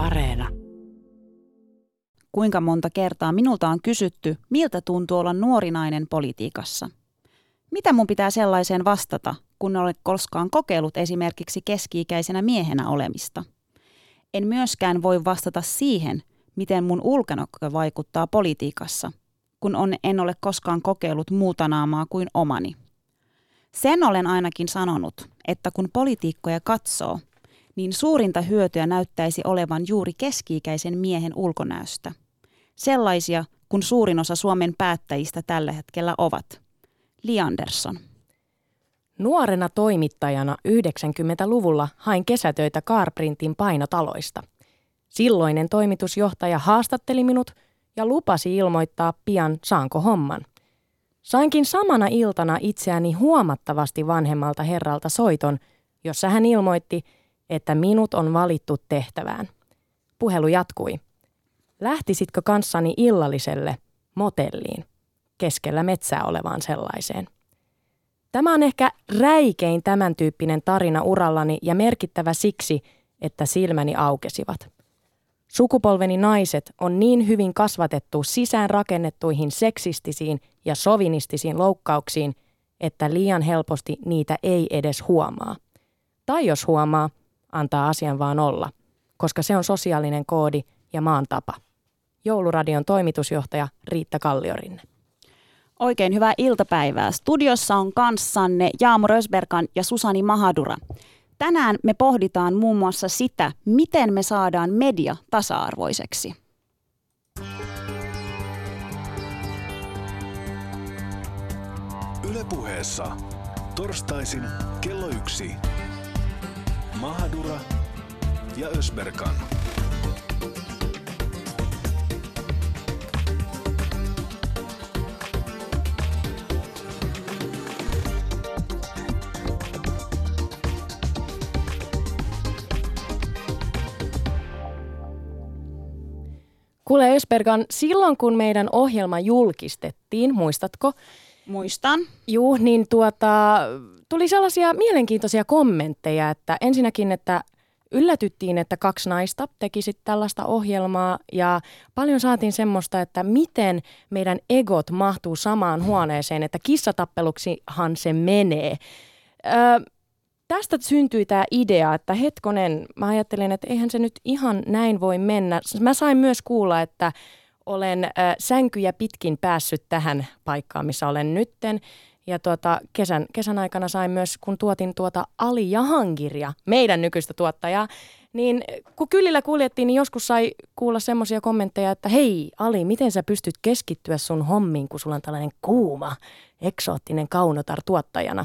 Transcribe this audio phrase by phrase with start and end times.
[0.00, 0.48] Areena.
[2.32, 6.90] Kuinka monta kertaa minulta on kysytty, miltä tuntuu olla nuori nainen politiikassa?
[7.70, 13.44] Mitä mun pitää sellaiseen vastata, kun en ole koskaan kokeillut esimerkiksi keski-ikäisenä miehenä olemista?
[14.34, 16.22] En myöskään voi vastata siihen,
[16.56, 19.12] miten mun ulkonäkö vaikuttaa politiikassa,
[19.60, 22.76] kun on, en ole koskaan kokeillut muuta naamaa kuin omani.
[23.74, 27.20] Sen olen ainakin sanonut, että kun politiikkoja katsoo,
[27.76, 32.12] niin suurinta hyötyä näyttäisi olevan juuri keski-ikäisen miehen ulkonäöstä.
[32.76, 36.60] Sellaisia, kun suurin osa Suomen päättäjistä tällä hetkellä ovat.
[37.22, 37.98] Li Andersson.
[39.18, 44.42] Nuorena toimittajana 90-luvulla hain kesätöitä Carprintin painotaloista.
[45.08, 47.50] Silloinen toimitusjohtaja haastatteli minut
[47.96, 50.40] ja lupasi ilmoittaa pian saanko homman.
[51.22, 55.58] Sainkin samana iltana itseäni huomattavasti vanhemmalta herralta soiton,
[56.04, 57.04] jossa hän ilmoitti,
[57.50, 59.48] että minut on valittu tehtävään.
[60.18, 61.00] Puhelu jatkui.
[61.80, 63.76] Lähtisitkö kanssani illalliselle
[64.14, 64.84] motelliin,
[65.38, 67.28] keskellä metsää olevaan sellaiseen?
[68.32, 68.90] Tämä on ehkä
[69.20, 72.80] räikein tämän tyyppinen tarina urallani ja merkittävä siksi,
[73.20, 74.70] että silmäni aukesivat.
[75.48, 82.34] Sukupolveni naiset on niin hyvin kasvatettu sisään rakennettuihin seksistisiin ja sovinistisiin loukkauksiin,
[82.80, 85.56] että liian helposti niitä ei edes huomaa.
[86.26, 87.10] Tai jos huomaa,
[87.52, 88.70] antaa asian vaan olla,
[89.16, 90.62] koska se on sosiaalinen koodi
[90.92, 91.54] ja maan tapa.
[92.24, 94.82] Jouluradion toimitusjohtaja Riitta Kalliorinne.
[95.78, 97.10] Oikein hyvää iltapäivää.
[97.10, 100.76] Studiossa on kanssanne Jaamo Rösberkan ja Susani Mahadura.
[101.38, 106.34] Tänään me pohditaan muun muassa sitä, miten me saadaan media tasa-arvoiseksi.
[112.30, 113.16] Ylepuheessa
[113.74, 114.42] torstaisin
[114.80, 115.50] kello yksi.
[116.94, 117.60] Mahadura
[118.56, 119.34] ja Ösberkan.
[136.84, 140.92] Kuule Ösbergan, silloin kun meidän ohjelma julkistettiin, muistatko?
[141.46, 142.00] Muistan.
[142.26, 143.58] Juu, niin tuota,
[144.08, 147.40] tuli sellaisia mielenkiintoisia kommentteja, että ensinnäkin, että
[147.92, 151.60] yllätyttiin, että kaksi naista teki tällaista ohjelmaa ja
[151.94, 158.76] paljon saatiin semmoista, että miten meidän egot mahtuu samaan huoneeseen, että kissatappeluksihan se menee.
[159.46, 159.52] Öö,
[160.48, 165.18] tästä syntyi tämä idea, että hetkonen, mä ajattelin, että eihän se nyt ihan näin voi
[165.18, 165.60] mennä.
[165.80, 167.12] Mä sain myös kuulla, että
[167.74, 171.80] olen äh, sänkyjä pitkin päässyt tähän paikkaan, missä olen nytten.
[172.26, 177.88] Ja tuota, kesän, kesän aikana sain myös, kun tuotin tuota Ali Jahangiria, meidän nykyistä tuottajaa,
[178.32, 178.64] niin
[178.96, 183.54] kun kylillä kuljettiin, niin joskus sai kuulla semmoisia kommentteja, että hei Ali, miten sä pystyt
[183.62, 186.16] keskittyä sun hommiin, kun sulla on tällainen kuuma,
[186.60, 188.44] eksoottinen kaunotar tuottajana.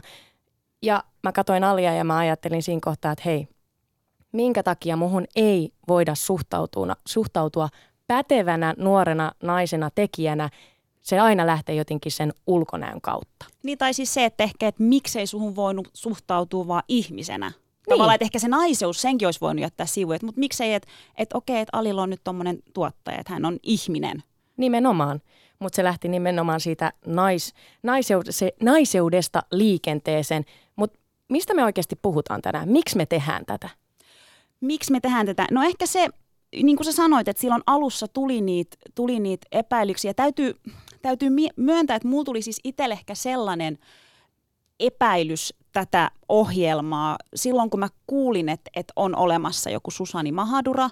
[0.82, 3.48] Ja mä katsoin Alia ja mä ajattelin siinä kohtaa, että hei,
[4.32, 7.70] minkä takia muhun ei voida suhtautua, suhtautua
[8.08, 10.50] pätevänä nuorena naisena tekijänä,
[11.02, 13.46] se aina lähtee jotenkin sen ulkonäön kautta.
[13.64, 17.50] Niin tai siis se, että ehkä, että miksei suhun voinut suhtautua vaan ihmisenä.
[17.50, 17.90] Niin.
[17.90, 21.60] Tavallaan, että ehkä se naiseus, senkin olisi voinut jättää sivuun, mutta miksei, että, että okei,
[21.60, 24.24] että Alilla on nyt tuommoinen tuottaja, että hän on ihminen.
[24.58, 25.22] Nimenomaan,
[25.60, 30.46] mutta se lähti nimenomaan siitä nais, naiseud, se, naiseudesta liikenteeseen.
[30.76, 31.00] Mutta
[31.30, 32.70] mistä me oikeasti puhutaan tänään?
[32.70, 33.70] Miksi me tehdään tätä?
[34.62, 35.48] Miksi me tehdään tätä?
[35.52, 36.10] No ehkä se,
[36.64, 40.14] niin kuin sä sanoit, että silloin alussa tuli niitä tuli niit epäilyksiä.
[40.14, 40.56] Täytyy,
[41.02, 43.78] täytyy myöntää, että mulla tuli siis itselle ehkä sellainen
[44.80, 50.90] epäilys tätä ohjelmaa silloin, kun mä kuulin, että, että on olemassa joku Susani Mahadura,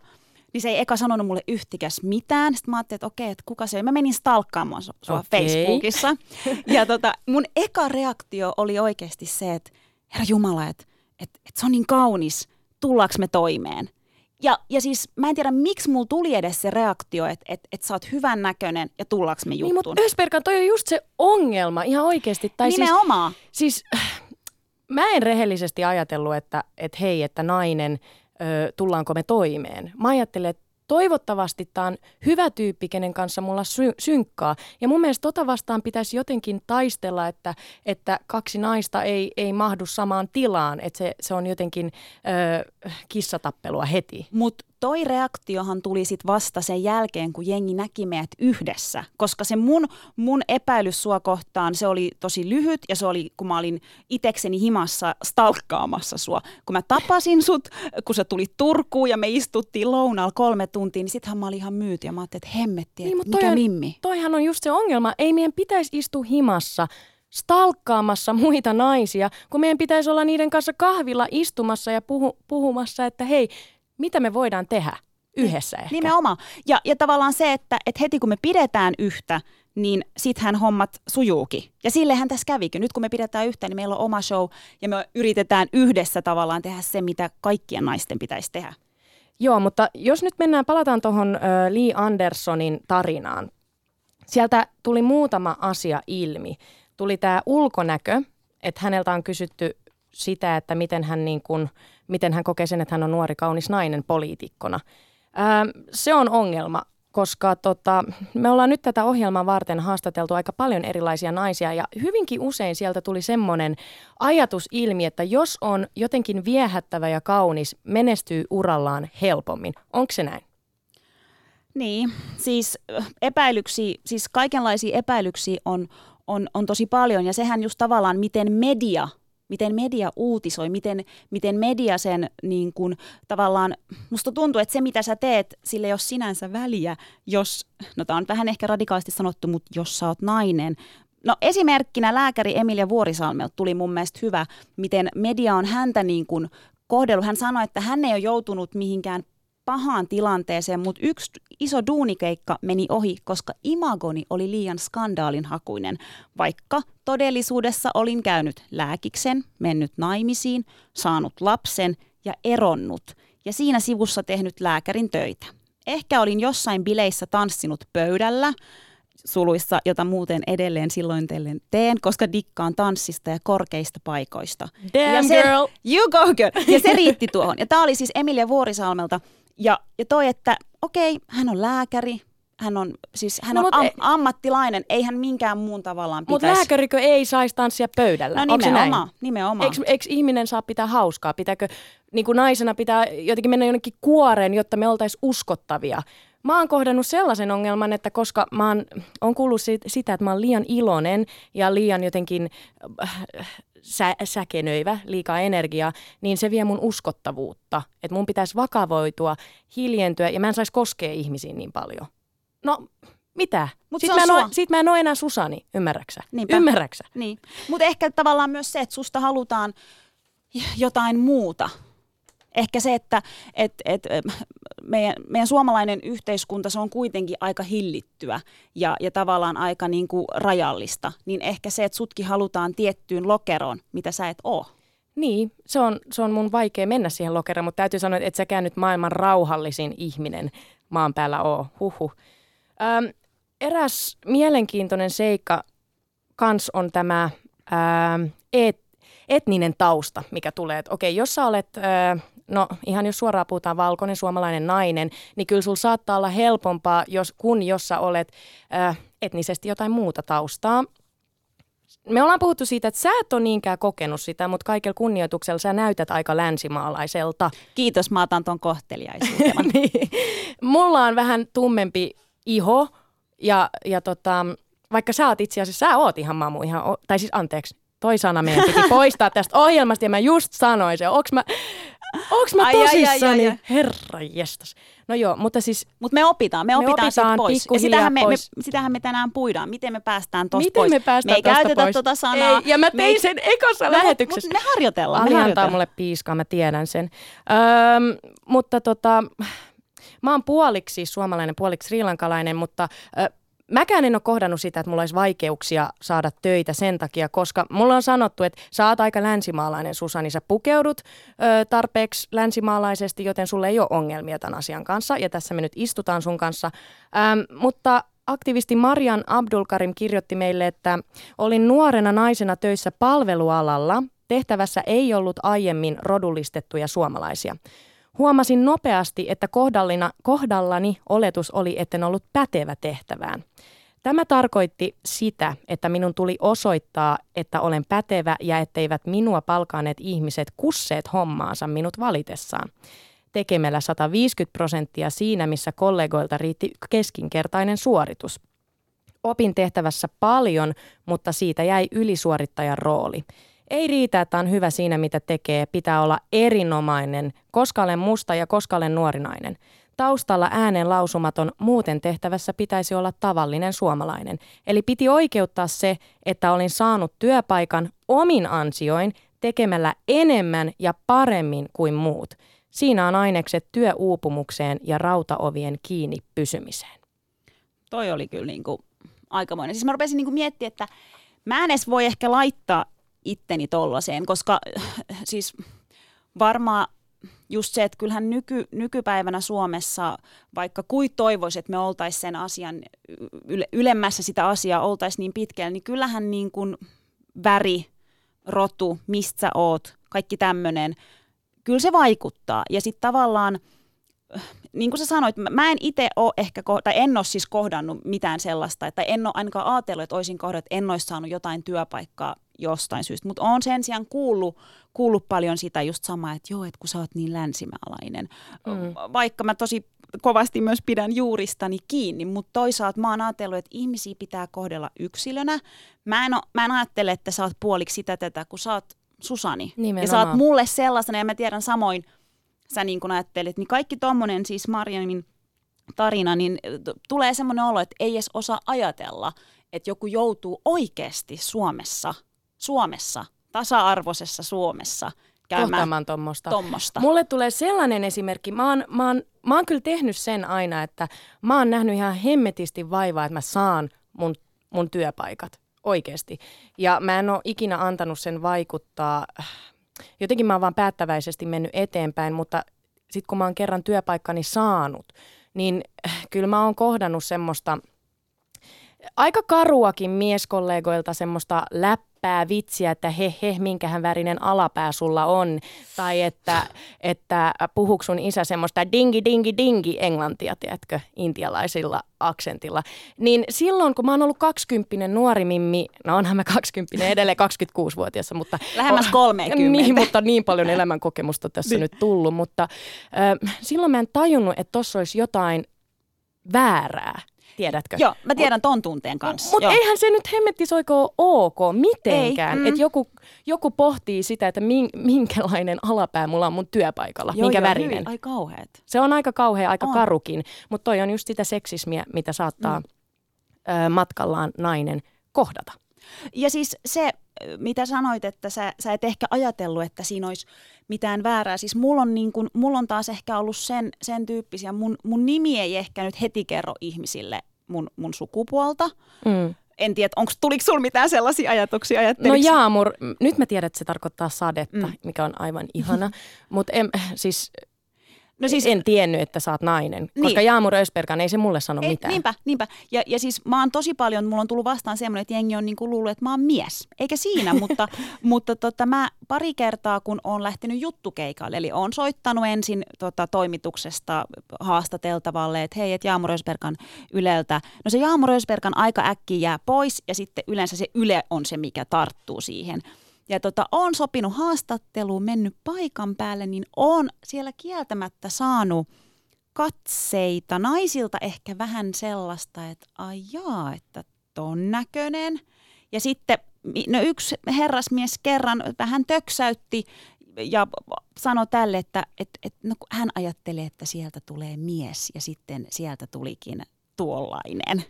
[0.54, 2.56] niin se ei eka sanonut mulle yhtikäs mitään.
[2.56, 3.86] Sitten mä ajattelin, että okei, että kuka se on.
[3.86, 5.24] Mä menin stalkkaamaan sua okay.
[5.32, 6.16] Facebookissa.
[6.68, 9.72] Ja tota, mun eka reaktio oli oikeasti se, että
[10.14, 10.86] herra Jumala, että,
[11.20, 12.48] että, että se on niin kaunis,
[12.80, 13.90] tullaanko me toimeen?
[14.44, 17.82] Ja, ja siis mä en tiedä, miksi mulla tuli edes se reaktio, että et, et
[17.82, 19.76] sä oot hyvän näköinen ja tullaanko me juttuun.
[19.76, 22.54] Niin, mutta Ösperkan, toi on just se ongelma ihan oikeasti.
[22.58, 23.32] Tai Nimenomaan.
[23.52, 24.02] Siis, siis
[24.88, 28.00] mä en rehellisesti ajatellut, että et hei, että nainen,
[28.42, 29.92] ö, tullaanko me toimeen.
[29.98, 34.56] Mä ajattelin, että toivottavasti tämä on hyvä tyyppi, kenen kanssa mulla sy- synkkaa.
[34.82, 39.86] Ja mun mielestä tota vastaan pitäisi jotenkin taistella, että, että kaksi naista ei, ei mahdu
[39.86, 41.92] samaan tilaan, että se, se on jotenkin
[42.66, 42.72] ö,
[43.10, 44.28] kissatappelua heti.
[44.32, 49.04] Mutta toi reaktiohan tuli sit vasta sen jälkeen, kun jengi näki meidät yhdessä.
[49.18, 53.48] Koska se mun, mun epäilys sua kohtaan, se oli tosi lyhyt ja se oli, kun
[53.48, 56.42] mä olin itekseni himassa stalkkaamassa sua.
[56.66, 57.70] Kun mä tapasin sut,
[58.06, 61.74] kun sä tuli Turkuun ja me istuttiin lounaalla kolme tuntia, niin sittenhän mä olin ihan
[61.74, 63.98] myyty ja mä ajattelin, että hemmetti, niin, mikä toi, mimmi.
[64.02, 65.14] Toihan on just se ongelma.
[65.18, 66.88] Ei meidän pitäisi istua himassa
[67.30, 73.26] stalkkaamassa muita naisia, kun meidän pitäisi olla niiden kanssa kahvilla istumassa ja puhu, puhumassa, että
[73.26, 73.48] hei,
[74.04, 74.98] mitä me voidaan tehdä
[75.38, 75.90] yhdessä ehkä.
[75.92, 76.38] Nimenomaan.
[76.68, 79.42] Ja, ja tavallaan se, että, että heti kun me pidetään yhtä,
[79.76, 81.64] niin sittenhän hommat sujuukin.
[81.84, 82.82] Ja sillehän tässä kävikin.
[82.82, 84.50] Nyt kun me pidetään yhtä, niin meillä on oma show
[84.82, 88.74] ja me yritetään yhdessä tavallaan tehdä se, mitä kaikkien naisten pitäisi tehdä.
[89.40, 91.40] Joo, mutta jos nyt mennään, palataan tuohon
[91.70, 93.52] Lee Andersonin tarinaan.
[94.28, 96.56] Sieltä tuli muutama asia ilmi.
[96.98, 98.22] Tuli tämä ulkonäkö,
[98.64, 99.78] että häneltä on kysytty
[100.14, 101.70] sitä, että miten hän, niin kun,
[102.08, 104.80] miten hän kokee sen, että hän on nuori kaunis nainen poliitikkona.
[105.34, 108.04] Ää, se on ongelma, koska tota,
[108.34, 113.02] me ollaan nyt tätä ohjelmaa varten haastateltu aika paljon erilaisia naisia ja hyvinkin usein sieltä
[113.02, 113.76] tuli semmoinen
[114.20, 119.74] ajatus ilmi, että jos on jotenkin viehättävä ja kaunis, menestyy urallaan helpommin.
[119.94, 120.44] Onko se näin?
[121.76, 122.80] Niin, siis
[123.22, 125.88] epäilyksiä, siis kaikenlaisia epäilyksiä on,
[126.28, 129.08] on, on tosi paljon ja sehän just tavallaan miten media
[129.50, 132.98] miten media uutisoi, miten, miten media sen niin kuin,
[133.28, 133.76] tavallaan,
[134.10, 136.96] musta tuntuu, että se mitä sä teet, sille ei ole sinänsä väliä,
[137.28, 137.66] jos,
[137.98, 140.76] no tämä on vähän ehkä radikaalisti sanottu, mutta jos sä oot nainen,
[141.26, 144.46] No esimerkkinä lääkäri Emilia Vuorisalmelta tuli mun mielestä hyvä,
[144.78, 146.50] miten media on häntä niin kuin
[146.88, 147.26] kohdellut.
[147.26, 149.24] Hän sanoi, että hän ei ole joutunut mihinkään
[149.66, 155.98] pahaan tilanteeseen, mutta yksi iso duunikeikka meni ohi, koska imagoni oli liian skandaalinhakuinen,
[156.38, 161.96] vaikka todellisuudessa olin käynyt lääkiksen, mennyt naimisiin, saanut lapsen
[162.26, 163.04] ja eronnut
[163.46, 165.46] ja siinä sivussa tehnyt lääkärin töitä.
[165.88, 168.54] Ehkä olin jossain bileissä tanssinut pöydällä,
[169.26, 171.28] suluissa, jota muuten edelleen silloin
[171.72, 174.68] teen, koska dikkaan tanssista ja korkeista paikoista.
[174.94, 175.68] Damn ja se, girl!
[175.86, 176.72] You go girl!
[176.74, 177.56] Ja se riitti tuohon.
[177.60, 179.20] Ja tämä oli siis Emilia Vuorisalmelta,
[179.60, 182.22] ja, ja toi, että okei, hän on lääkäri,
[182.60, 186.46] hän on, siis hän no, on am, ammattilainen, ei hän minkään muun tavallaan pitäisi.
[186.46, 188.46] Mutta lääkärikö ei saisi tanssia pöydällä?
[188.46, 189.72] No nimenomaan, nimenomaan.
[189.74, 191.34] Eikö, eikö ihminen saa pitää hauskaa?
[191.34, 191.68] Pitääkö
[192.12, 196.02] niin kuin naisena pitää jotenkin mennä jonnekin kuoreen, jotta me oltaisiin uskottavia?
[196.44, 198.86] Mä oon kohdannut sellaisen ongelman, että koska mä oon,
[199.22, 202.50] on kuullut sitä, että mä oon liian iloinen ja liian jotenkin
[203.04, 203.28] äh,
[203.84, 207.82] sä, säkenöivä, liikaa energiaa, niin se vie mun uskottavuutta.
[208.04, 209.36] Että mun pitäisi vakavoitua,
[209.76, 212.08] hiljentyä ja mä en saisi koskea ihmisiin niin paljon.
[212.66, 212.88] No,
[213.34, 213.68] mitä?
[213.90, 216.22] Mut sitten mä, no, sit mä en ole enää Susani, ymmärräksä?
[216.32, 216.58] Niinpä.
[216.58, 217.04] Ymmärräksä?
[217.16, 217.40] Niin.
[217.70, 219.74] Mutta ehkä tavallaan myös se, että susta halutaan
[220.78, 221.70] jotain muuta
[222.56, 223.22] ehkä se, että
[223.54, 224.08] et, et,
[224.84, 228.40] meidän, meidän suomalainen yhteiskunta, se on kuitenkin aika hillittyä
[228.76, 233.80] ja, ja tavallaan aika niin kuin rajallista, niin ehkä se, että sutkin halutaan tiettyyn lokeroon,
[233.92, 234.66] mitä sä et oo.
[235.16, 238.36] Niin, se on, se on mun vaikea mennä siihen lokeroon, mutta täytyy sanoa, että et
[238.36, 240.52] säkään nyt maailman rauhallisin ihminen
[240.90, 241.68] maan päällä oo.
[241.80, 242.12] Huhu.
[242.82, 243.14] Öm,
[243.62, 245.64] eräs mielenkiintoinen seikka
[246.36, 247.30] kans on tämä
[247.72, 248.80] öö, et,
[249.30, 250.80] etninen tausta, mikä tulee.
[250.80, 251.78] Että okei, jos sä olet...
[251.78, 257.04] Öö, no ihan jos suoraan puhutaan valkoinen suomalainen nainen, niin kyllä sulla saattaa olla helpompaa,
[257.08, 258.32] jos, kun jos sä olet
[258.74, 260.84] äh, etnisesti jotain muuta taustaa.
[262.10, 265.74] Me ollaan puhuttu siitä, että sä et ole niinkään kokenut sitä, mutta kaikella kunnioituksella sä
[265.74, 267.52] näytät aika länsimaalaiselta.
[267.76, 269.62] Kiitos, mä otan ton kohteliaisuutena.
[269.74, 270.10] niin.
[270.62, 272.12] Mulla on vähän tummempi
[272.46, 272.88] iho
[273.42, 274.46] ja, ja tota,
[274.92, 278.42] vaikka sä oot itse asiassa, sä oot ihan mamu, ihan, tai siis anteeksi, toi sana
[278.42, 281.08] meidän piti poistaa tästä ohjelmasta ja mä just sanoin se.
[281.08, 281.44] Onks mä,
[282.32, 283.60] Onks mä tosissani?
[283.70, 284.76] Herra jestas.
[285.08, 285.88] No joo, mutta siis...
[286.00, 287.68] Mutta me opitaan, me, me opitaan, opitaan pois.
[287.74, 288.50] Ja sitähän me, pois.
[288.58, 289.70] me, sitähän me tänään puidaan.
[289.70, 290.90] Miten me päästään tosta Miten pois?
[290.90, 291.94] me päästään Me ei käytetä pois?
[291.94, 292.58] tota sanaa.
[292.58, 294.50] Ei, ja mä tein me sen ekassa lähetyksessä.
[294.54, 295.22] Mut me harjoitellaan.
[295.24, 297.10] Ali antaa mulle piiskaa, mä tiedän sen.
[297.96, 299.24] Öm, mutta tota,
[300.22, 302.90] mä oon puoliksi suomalainen, puoliksi srilankalainen, mutta...
[303.72, 307.96] Mäkään en ole kohdannut sitä, että mulla olisi vaikeuksia saada töitä sen takia, koska mulla
[307.96, 313.68] on sanottu, että sä oot aika länsimaalainen Susani, sä pukeudut ö, tarpeeksi länsimaalaisesti, joten sulle
[313.68, 316.72] ei ole ongelmia tämän asian kanssa ja tässä me nyt istutaan sun kanssa.
[317.18, 321.00] Ähm, mutta aktivisti Marian Abdulkarim kirjoitti meille, että
[321.38, 324.04] olin nuorena naisena töissä palvelualalla.
[324.28, 327.56] Tehtävässä ei ollut aiemmin rodullistettuja suomalaisia.
[328.18, 329.48] Huomasin nopeasti, että
[330.24, 333.44] kohdallani oletus oli, etten ollut pätevä tehtävään.
[334.04, 340.48] Tämä tarkoitti sitä, että minun tuli osoittaa, että olen pätevä ja etteivät minua palkaaneet ihmiset
[340.58, 342.70] kusseet hommaansa minut valitessaan.
[343.32, 348.40] tekemällä 150 prosenttia siinä, missä kollegoilta riitti keskinkertainen suoritus.
[349.24, 350.74] Opin tehtävässä paljon,
[351.06, 353.24] mutta siitä jäi ylisuorittajan rooli.
[353.74, 355.66] Ei riitä, että on hyvä siinä, mitä tekee.
[355.66, 359.58] Pitää olla erinomainen, koska olen musta ja koska olen nuorinainen.
[359.98, 364.40] Taustalla äänen lausumaton muuten tehtävässä pitäisi olla tavallinen suomalainen.
[364.68, 371.94] Eli piti oikeuttaa se, että olin saanut työpaikan omin ansioin tekemällä enemmän ja paremmin kuin
[371.94, 372.34] muut.
[372.70, 377.00] Siinä on ainekset työuupumukseen ja rautaovien kiinni pysymiseen.
[377.90, 378.78] Toi oli kyllä niin kuin
[379.30, 379.76] aikamoinen.
[379.76, 380.88] Siis mä rupesin niin kuin miettimään, että
[381.46, 382.93] mä en edes voi ehkä laittaa
[383.26, 384.60] itteni tollaiseen, koska
[385.24, 385.54] siis
[386.40, 386.88] varmaan
[387.50, 390.18] just se, että kyllähän nyky, nykypäivänä Suomessa,
[390.56, 392.82] vaikka kuin toivoisi, että me oltaisiin sen asian
[393.48, 396.78] yle, ylemmässä sitä asiaa, oltaisiin niin pitkällä, niin kyllähän niin kuin
[397.44, 397.86] väri,
[398.46, 400.94] rotu, mistä sä oot, kaikki tämmöinen,
[401.64, 402.64] kyllä se vaikuttaa.
[402.70, 403.60] Ja sitten tavallaan,
[404.74, 408.40] niin kuin sä sanoit, mä en itse ole ehkä, tai en ole siis kohdannut mitään
[408.40, 412.36] sellaista, että en ole ainakaan ajatellut, että olisin kohdannut, että en olisi saanut jotain työpaikkaa
[412.60, 413.28] jostain syystä.
[413.28, 414.58] Mutta on sen sijaan kuullut,
[414.94, 418.30] kuullut paljon sitä just samaa, että joo, että kun sä oot niin länsimaalainen.
[418.68, 419.14] Mm.
[419.14, 419.86] Vaikka mä tosi
[420.22, 425.60] kovasti myös pidän juuristani kiinni, mutta toisaalta mä oon ajatellut, että ihmisiä pitää kohdella yksilönä.
[426.06, 428.86] Mä en, o, mä en ajattele, että sä oot puoliksi sitä tätä, kun sä oot
[429.22, 429.74] Susani.
[429.78, 430.04] Nimenomaan.
[430.04, 432.04] Ja sä oot mulle sellaisena, ja mä tiedän samoin,
[432.74, 435.26] sä niin kun ajattelet, niin kaikki tommonen siis Marjamin
[435.96, 439.32] tarina, niin t- tulee semmoinen olo, että ei edes osaa ajatella,
[439.74, 442.14] että joku joutuu oikeasti Suomessa–
[442.64, 445.12] Suomessa, tasa-arvoisessa Suomessa
[445.50, 446.50] käymään tommosta.
[446.50, 447.00] tommosta.
[447.00, 451.08] Mulle tulee sellainen esimerkki, mä oon, mä, oon, mä oon kyllä tehnyt sen aina, että
[451.42, 454.36] mä oon nähnyt ihan hemmetisti vaivaa, että mä saan mun,
[454.70, 456.38] mun työpaikat oikeasti.
[456.78, 459.26] Ja mä en ole ikinä antanut sen vaikuttaa,
[460.20, 462.62] jotenkin mä oon vaan päättäväisesti mennyt eteenpäin, mutta
[463.12, 465.06] sitten kun mä oon kerran työpaikkani saanut,
[465.54, 465.82] niin
[466.30, 467.78] kyllä mä oon kohdannut semmoista
[469.18, 475.60] aika karuakin mieskollegoilta semmoista läppää läppää vitsiä, että he he, minkähän värinen alapää sulla on.
[475.96, 476.62] Tai että,
[477.02, 482.84] että puhuuko sun isä semmoista dingi dingi dingi englantia, tiedätkö, intialaisilla aksentilla.
[483.18, 488.34] Niin silloin, kun mä oon ollut 20 nuori mimmi, no onhan mä 20 edelleen 26-vuotias,
[488.34, 488.60] mutta...
[488.76, 489.82] Lähemmäs 30.
[489.82, 491.82] Niin, mutta niin paljon elämänkokemusta tässä niin.
[491.82, 492.34] nyt tullut.
[492.34, 495.64] Mutta äh, silloin mä en tajunnut, että tossa olisi jotain
[496.54, 497.22] väärää.
[497.58, 497.96] Tiedätkö?
[498.00, 499.52] Joo, mä tiedän ton tunteen kanssa.
[499.52, 500.84] Mutta eihän se nyt hemmettis ole
[501.18, 502.60] ok mitenkään.
[502.60, 502.66] Mm.
[502.66, 503.08] Että joku,
[503.46, 504.62] joku pohtii sitä, että
[504.96, 507.92] minkälainen alapää mulla on mun työpaikalla, joo, minkä joo, värinen.
[507.92, 508.70] Hyvin, ai kauheat.
[508.86, 509.94] Se on aika kauhea, aika on.
[509.94, 510.44] karukin.
[510.70, 512.86] Mutta toi on just sitä seksismiä, mitä saattaa mm.
[513.86, 515.00] ö, matkallaan nainen
[515.32, 515.74] kohdata.
[516.36, 517.10] Ja siis se,
[517.58, 520.46] mitä sanoit, että sä, sä et ehkä ajatellut, että siinä olisi
[520.88, 521.58] mitään väärää.
[521.58, 524.72] Siis mulla on, niin kun, mulla on taas ehkä ollut sen, sen tyyppisiä.
[524.72, 528.90] Mun, mun nimi ei ehkä nyt heti kerro ihmisille mun, mun sukupuolta.
[529.26, 529.56] Mm.
[529.78, 532.02] En tiedä, onko tuliko sulla mitään sellaisia ajatuksia?
[532.20, 534.94] No jaamur, nyt mä tiedän, että se tarkoittaa sadetta, mm.
[535.06, 536.12] mikä on aivan ihana.
[536.50, 536.74] Mutta
[537.16, 537.52] siis
[538.44, 540.24] No siis, en tiennyt, että sä oot nainen, niin.
[540.24, 542.12] koska Jaamur Ösperkan ei se mulle sano ei, mitään.
[542.12, 542.68] Niinpä, niinpä.
[542.92, 545.66] Ja, ja siis mä oon tosi paljon, mulla on tullut vastaan semmoinen, että jengi on
[545.66, 546.88] niinku luullut, että mä oon mies.
[547.00, 547.88] Eikä siinä, mutta,
[548.22, 554.26] mutta tota, mä pari kertaa, kun oon lähtenyt juttukeikalle, eli oon soittanut ensin tota, toimituksesta
[554.60, 556.76] haastateltavalle, että hei, että Jaamur Ösperkan
[557.14, 557.62] Yleltä.
[557.86, 561.58] No se Jaamur Ösperkan aika äkkiä jää pois ja sitten yleensä se Yle on se,
[561.58, 562.82] mikä tarttuu siihen.
[563.30, 568.88] Ja tota, on sopinut haastatteluun, mennyt paikan päälle, niin on siellä kieltämättä saanut
[569.54, 574.04] katseita naisilta ehkä vähän sellaista, että ai jaa, että
[574.34, 575.40] ton näköinen.
[575.92, 576.38] Ja sitten
[576.88, 579.84] no yksi herrasmies kerran vähän töksäytti
[580.38, 580.68] ja
[581.20, 586.08] sanoi tälle, että et, et, no, hän ajattelee, että sieltä tulee mies ja sitten sieltä
[586.08, 586.62] tulikin
[586.98, 587.84] tuollainen.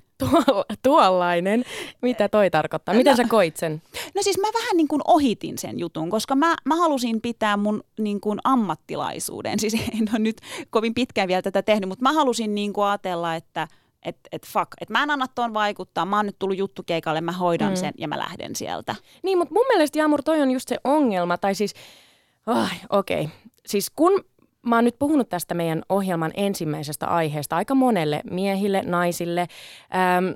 [0.46, 1.64] Tuo, tuollainen?
[2.02, 2.96] Mitä toi tarkoittaa?
[2.96, 3.82] Miten no, sä koit sen?
[4.16, 7.84] No siis mä vähän niin kuin ohitin sen jutun, koska mä, mä halusin pitää mun
[8.00, 9.60] niin kuin ammattilaisuuden.
[9.60, 10.38] Siis en ole nyt
[10.70, 13.68] kovin pitkään vielä tätä tehnyt, mutta mä halusin niin kuin ajatella, että
[14.06, 17.32] et, et fuck, että mä en anna tuon vaikuttaa, mä oon nyt tullut juttukeikalle, mä
[17.32, 17.76] hoidan mm.
[17.76, 18.96] sen ja mä lähden sieltä.
[19.24, 21.74] Niin, mutta mun mielestä Jaamur, toi on just se ongelma, tai siis,
[22.48, 23.36] oh, okei, okay.
[23.66, 24.26] siis kun
[24.66, 30.36] mä oon nyt puhunut tästä meidän ohjelman ensimmäisestä aiheesta aika monelle miehille, naisille, äm,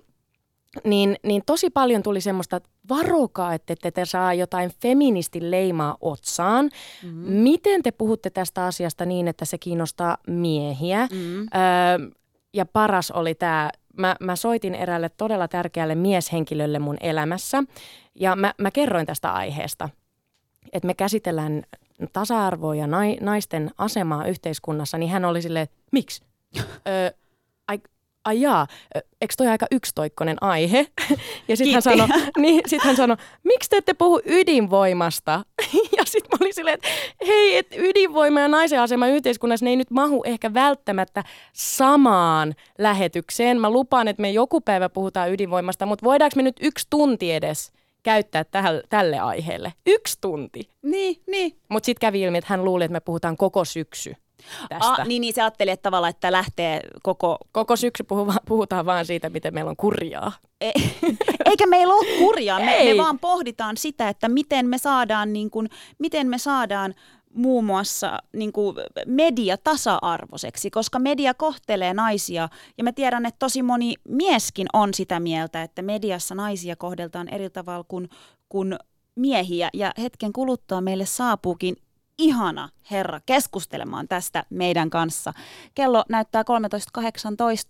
[0.83, 5.97] niin, niin tosi paljon tuli semmoista, että varokaa, että te, te saa jotain feministin leimaa
[6.01, 6.65] otsaan.
[7.03, 7.33] Mm-hmm.
[7.33, 11.07] Miten te puhutte tästä asiasta niin, että se kiinnostaa miehiä?
[11.11, 11.39] Mm-hmm.
[11.41, 12.09] Öö,
[12.53, 17.63] ja paras oli tämä, mä, mä soitin eräälle todella tärkeälle mieshenkilölle mun elämässä
[18.15, 19.89] ja mä, mä kerroin tästä aiheesta,
[20.73, 21.63] että me käsitellään
[22.13, 26.21] tasa-arvoa ja nai, naisten asemaa yhteiskunnassa, niin hän oli silleen, miksi?
[26.59, 27.13] Ö,
[27.67, 27.79] ai,
[28.25, 28.67] ai jaa,
[29.21, 30.87] eikö toi aika yksitoikkoinen aihe?
[31.47, 35.45] Ja sitten hän sanoi, niin, sit hän sanoi, miksi te ette puhu ydinvoimasta?
[35.97, 36.87] Ja sitten mä olin silleen, että
[37.27, 41.23] hei, et ydinvoima ja naisen asema yhteiskunnassa, ne ei nyt mahu ehkä välttämättä
[41.53, 43.61] samaan lähetykseen.
[43.61, 47.71] Mä lupaan, että me joku päivä puhutaan ydinvoimasta, mutta voidaanko me nyt yksi tunti edes
[48.07, 49.73] käyttää tähän, tälle aiheelle?
[49.85, 50.69] Yksi tunti.
[50.83, 51.57] Niin, niin.
[51.69, 54.15] Mutta sitten kävi ilmi, että hän luuli, että me puhutaan koko syksy
[54.69, 54.87] tästä.
[54.87, 57.37] Ah, niin, niin se ajatteli, että tavallaan, että lähtee koko...
[57.51, 60.31] Koko syksy puhuva, puhutaan vaan siitä, miten meillä on kurjaa.
[60.61, 60.71] E-
[61.49, 62.93] Eikä meillä ole kurjaa, me, Ei.
[62.93, 66.93] me vaan pohditaan sitä, että miten me saadaan, niin kuin, miten me saadaan
[67.37, 68.75] muun muassa niin kuin
[69.05, 75.19] media tasa-arvoiseksi, koska media kohtelee naisia ja mä tiedän, että tosi moni mieskin on sitä
[75.19, 78.09] mieltä, että mediassa naisia kohdeltaan eri tavalla kuin,
[78.49, 78.75] kuin
[79.15, 81.75] miehiä ja hetken kuluttua meille saapuukin
[82.17, 85.33] ihana herra keskustelemaan tästä meidän kanssa.
[85.75, 86.43] Kello näyttää